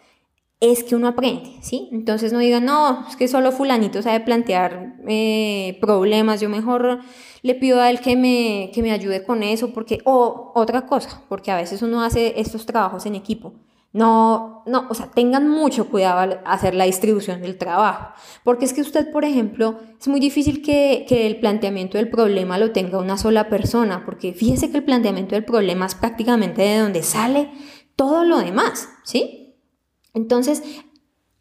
es 0.59 0.83
que 0.83 0.95
uno 0.95 1.07
aprende, 1.07 1.55
¿sí? 1.61 1.89
Entonces 1.91 2.31
no 2.31 2.39
digan, 2.39 2.65
no, 2.65 3.07
es 3.09 3.15
que 3.15 3.27
solo 3.27 3.51
fulanito 3.51 4.01
sabe 4.03 4.19
plantear 4.19 4.97
eh, 5.07 5.77
problemas, 5.81 6.39
yo 6.39 6.49
mejor 6.49 6.99
le 7.41 7.55
pido 7.55 7.81
a 7.81 7.89
él 7.89 7.99
que 7.99 8.15
me, 8.15 8.69
que 8.73 8.83
me 8.83 8.91
ayude 8.91 9.23
con 9.23 9.41
eso, 9.41 9.73
porque, 9.73 10.01
o 10.05 10.51
otra 10.53 10.85
cosa, 10.85 11.23
porque 11.27 11.49
a 11.49 11.55
veces 11.55 11.81
uno 11.81 12.03
hace 12.03 12.39
estos 12.39 12.67
trabajos 12.67 13.07
en 13.07 13.15
equipo. 13.15 13.53
No, 13.93 14.63
no, 14.67 14.87
o 14.89 14.93
sea, 14.93 15.11
tengan 15.11 15.49
mucho 15.49 15.89
cuidado 15.89 16.19
al 16.19 16.41
hacer 16.45 16.75
la 16.75 16.85
distribución 16.85 17.41
del 17.41 17.57
trabajo, 17.57 18.13
porque 18.45 18.63
es 18.63 18.71
que 18.71 18.79
usted, 18.79 19.11
por 19.11 19.25
ejemplo, 19.25 19.79
es 19.99 20.07
muy 20.07 20.21
difícil 20.21 20.61
que, 20.61 21.05
que, 21.09 21.27
el 21.27 21.41
planteamiento 21.41 21.97
del 21.97 22.09
problema 22.09 22.57
lo 22.57 22.71
tenga 22.71 22.99
una 22.99 23.17
sola 23.17 23.49
persona, 23.49 24.05
porque 24.05 24.31
fíjese 24.31 24.71
que 24.71 24.77
el 24.77 24.85
planteamiento 24.85 25.35
del 25.35 25.43
problema 25.43 25.87
es 25.87 25.95
prácticamente 25.95 26.61
de 26.61 26.77
donde 26.79 27.03
sale 27.03 27.51
todo 27.97 28.23
lo 28.23 28.37
demás, 28.37 28.87
¿sí? 29.03 29.57
Entonces, 30.13 30.63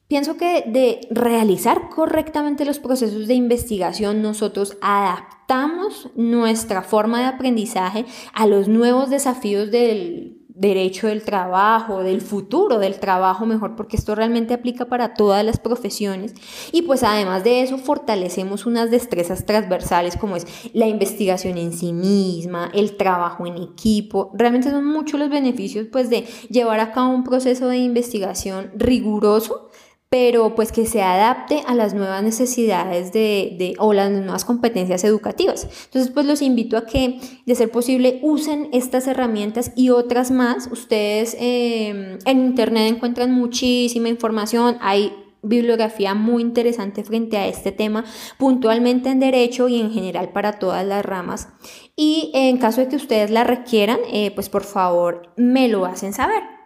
pienso 0.09 0.37
que 0.37 0.65
de 0.67 1.01
realizar 1.11 1.89
correctamente 1.89 2.65
los 2.65 2.81
procesos 2.81 3.29
de 3.29 3.35
investigación, 3.35 4.23
nosotros 4.23 4.77
adaptamos 4.81 6.11
nuestra 6.17 6.83
forma 6.83 7.21
de 7.21 7.27
aprendizaje 7.27 8.07
a 8.35 8.49
los 8.49 8.67
nuevos 8.67 9.09
desafíos 9.09 9.71
del 9.71 10.40
derecho 10.61 11.07
del 11.07 11.23
trabajo, 11.23 12.03
del 12.03 12.21
futuro 12.21 12.79
del 12.79 13.01
trabajo 13.01 13.47
mejor, 13.47 13.77
porque 13.77 13.97
esto 13.97 14.15
realmente 14.15 14.53
aplica 14.53 14.85
para 14.85 15.15
todas 15.15 15.43
las 15.43 15.59
profesiones. 15.59 16.35
Y 16.71 16.83
pues 16.83 17.03
además 17.03 17.45
de 17.45 17.63
eso 17.63 17.79
fortalecemos 17.79 18.67
unas 18.67 18.91
destrezas 18.91 19.47
transversales 19.47 20.19
como 20.19 20.37
es 20.37 20.47
la 20.75 20.87
investigación 20.87 21.57
en 21.57 21.73
sí 21.73 21.95
misma, 21.95 22.71
el 22.75 22.99
trabajo 22.99 23.47
en 23.47 23.57
equipo. 23.57 24.33
Realmente 24.35 24.71
son 24.71 24.85
muchos 24.85 25.19
los 25.19 25.31
beneficios 25.31 25.87
pues 25.91 26.11
de 26.11 26.27
llevar 26.51 26.81
a 26.81 26.93
cabo 26.93 27.15
un 27.15 27.25
proceso 27.25 27.67
de 27.69 27.79
investigación 27.79 28.71
riguroso 28.77 29.70
pero 30.11 30.57
pues 30.57 30.73
que 30.73 30.87
se 30.87 31.03
adapte 31.03 31.63
a 31.67 31.75
las 31.77 31.95
nuevas 31.95 32.23
necesidades 32.25 33.13
de, 33.13 33.75
o 33.79 33.93
las 33.93 34.11
nuevas 34.11 34.45
competencias 34.45 35.05
educativas. 35.05 35.69
Entonces 35.85 36.11
pues 36.13 36.27
los 36.27 36.43
invito 36.43 36.77
a 36.77 36.85
que, 36.85 37.21
de 37.47 37.55
ser 37.55 37.71
posible, 37.71 38.19
usen 38.21 38.69
estas 38.73 39.07
herramientas 39.07 39.73
y 39.77 39.91
otras 39.91 40.33
más. 40.33 40.69
Ustedes 40.73 41.37
em, 41.39 42.19
en 42.25 42.39
internet 42.41 42.93
encuentran 42.93 43.31
muchísima 43.31 44.09
información, 44.09 44.79
hay 44.81 45.13
bibliografía 45.43 46.15
muy 46.15 46.43
interesante 46.43 47.05
frente 47.05 47.39
a 47.39 47.47
este 47.47 47.71
tema, 47.71 48.05
puntualmente 48.37 49.11
en 49.11 49.21
derecho 49.21 49.69
y 49.69 49.81
en 49.81 49.93
general 49.93 50.31
para 50.33 50.59
todas 50.59 50.85
las 50.85 51.05
ramas. 51.05 51.49
Y 51.95 52.33
en 52.35 52.59
caso 52.59 52.81
de 52.81 52.89
que 52.89 52.97
ustedes 52.97 53.31
la 53.31 53.45
requieran, 53.45 54.01
eh, 54.13 54.33
pues 54.35 54.49
por 54.49 54.65
favor 54.65 55.33
me 55.37 55.69
lo 55.69 55.87
hacen 55.87 56.13
saber. 56.13 56.60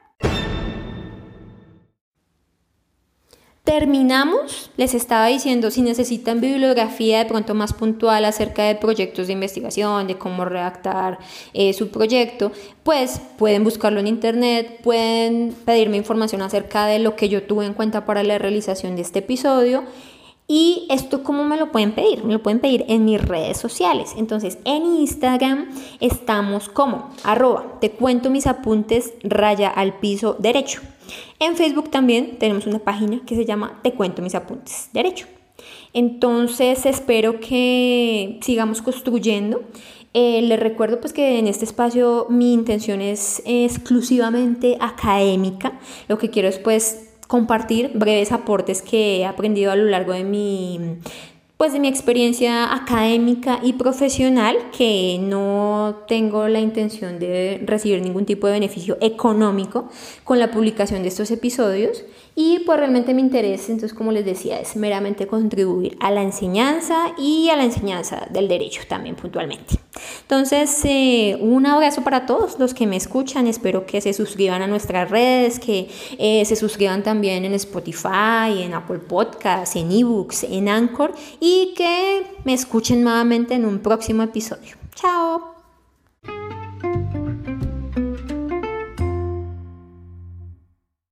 Terminamos, 3.64 4.70
les 4.76 4.92
estaba 4.92 5.28
diciendo, 5.28 5.70
si 5.70 5.80
necesitan 5.80 6.42
bibliografía 6.42 7.20
de 7.20 7.24
pronto 7.24 7.54
más 7.54 7.72
puntual 7.72 8.26
acerca 8.26 8.64
de 8.64 8.74
proyectos 8.74 9.26
de 9.26 9.32
investigación, 9.32 10.06
de 10.06 10.18
cómo 10.18 10.44
redactar 10.44 11.18
eh, 11.54 11.72
su 11.72 11.88
proyecto, 11.88 12.52
pues 12.82 13.22
pueden 13.38 13.64
buscarlo 13.64 14.00
en 14.00 14.06
internet, 14.06 14.80
pueden 14.82 15.56
pedirme 15.64 15.96
información 15.96 16.42
acerca 16.42 16.84
de 16.84 16.98
lo 16.98 17.16
que 17.16 17.30
yo 17.30 17.44
tuve 17.44 17.64
en 17.64 17.72
cuenta 17.72 18.04
para 18.04 18.22
la 18.22 18.36
realización 18.36 18.96
de 18.96 19.02
este 19.02 19.20
episodio 19.20 19.84
y 20.46 20.86
esto, 20.90 21.22
¿cómo 21.22 21.42
me 21.44 21.56
lo 21.56 21.72
pueden 21.72 21.92
pedir? 21.92 22.22
Me 22.22 22.34
lo 22.34 22.42
pueden 22.42 22.60
pedir 22.60 22.84
en 22.88 23.06
mis 23.06 23.18
redes 23.26 23.56
sociales. 23.56 24.12
Entonces, 24.18 24.58
en 24.66 24.84
Instagram 24.84 25.70
estamos 26.00 26.68
como 26.68 27.10
arroba, 27.22 27.78
te 27.80 27.92
cuento 27.92 28.28
mis 28.28 28.46
apuntes, 28.46 29.14
raya 29.22 29.70
al 29.70 29.94
piso 30.00 30.36
derecho. 30.38 30.82
En 31.38 31.56
Facebook 31.56 31.90
también 31.90 32.38
tenemos 32.38 32.66
una 32.66 32.78
página 32.78 33.20
que 33.26 33.34
se 33.34 33.44
llama 33.44 33.80
Te 33.82 33.92
cuento 33.92 34.22
mis 34.22 34.34
apuntes 34.34 34.88
derecho. 34.92 35.26
Entonces, 35.92 36.86
espero 36.86 37.40
que 37.40 38.38
sigamos 38.42 38.82
construyendo. 38.82 39.62
Eh, 40.12 40.42
les 40.42 40.60
recuerdo 40.60 41.00
pues 41.00 41.12
que 41.12 41.38
en 41.38 41.48
este 41.48 41.64
espacio 41.64 42.26
mi 42.30 42.52
intención 42.52 43.00
es 43.00 43.42
exclusivamente 43.44 44.76
académica. 44.80 45.78
Lo 46.08 46.18
que 46.18 46.30
quiero 46.30 46.48
es 46.48 46.58
pues 46.58 47.10
compartir 47.26 47.90
breves 47.94 48.32
aportes 48.32 48.82
que 48.82 49.18
he 49.18 49.26
aprendido 49.26 49.72
a 49.72 49.76
lo 49.76 49.84
largo 49.84 50.12
de 50.12 50.24
mi 50.24 50.98
pues 51.56 51.72
de 51.72 51.78
mi 51.78 51.88
experiencia 51.88 52.74
académica 52.74 53.60
y 53.62 53.74
profesional 53.74 54.56
que 54.76 55.18
no 55.20 56.02
tengo 56.08 56.48
la 56.48 56.60
intención 56.60 57.18
de 57.18 57.62
recibir 57.64 58.02
ningún 58.02 58.26
tipo 58.26 58.48
de 58.48 58.54
beneficio 58.54 58.98
económico 59.00 59.88
con 60.24 60.40
la 60.40 60.50
publicación 60.50 61.02
de 61.02 61.08
estos 61.08 61.30
episodios 61.30 62.04
y 62.36 62.60
pues 62.60 62.78
realmente 62.78 63.14
mi 63.14 63.22
interés, 63.22 63.68
entonces 63.68 63.96
como 63.96 64.10
les 64.10 64.24
decía, 64.24 64.58
es 64.58 64.76
meramente 64.76 65.26
contribuir 65.26 65.96
a 66.00 66.10
la 66.10 66.22
enseñanza 66.22 67.14
y 67.16 67.48
a 67.50 67.56
la 67.56 67.64
enseñanza 67.64 68.26
del 68.30 68.48
derecho 68.48 68.82
también 68.88 69.14
puntualmente. 69.14 69.78
Entonces, 70.22 70.80
eh, 70.84 71.38
un 71.40 71.66
abrazo 71.66 72.02
para 72.02 72.26
todos 72.26 72.58
los 72.58 72.74
que 72.74 72.86
me 72.86 72.96
escuchan, 72.96 73.46
espero 73.46 73.86
que 73.86 74.00
se 74.00 74.12
suscriban 74.12 74.62
a 74.62 74.66
nuestras 74.66 75.10
redes, 75.10 75.60
que 75.60 75.88
eh, 76.18 76.44
se 76.44 76.56
suscriban 76.56 77.02
también 77.02 77.44
en 77.44 77.54
Spotify, 77.54 78.62
en 78.62 78.74
Apple 78.74 78.98
Podcasts, 78.98 79.76
en 79.76 79.92
eBooks, 79.92 80.44
en 80.44 80.68
Anchor 80.68 81.14
y 81.40 81.74
que 81.76 82.24
me 82.44 82.54
escuchen 82.54 83.02
nuevamente 83.02 83.54
en 83.54 83.64
un 83.64 83.78
próximo 83.78 84.22
episodio. 84.22 84.76
Chao. 84.94 85.53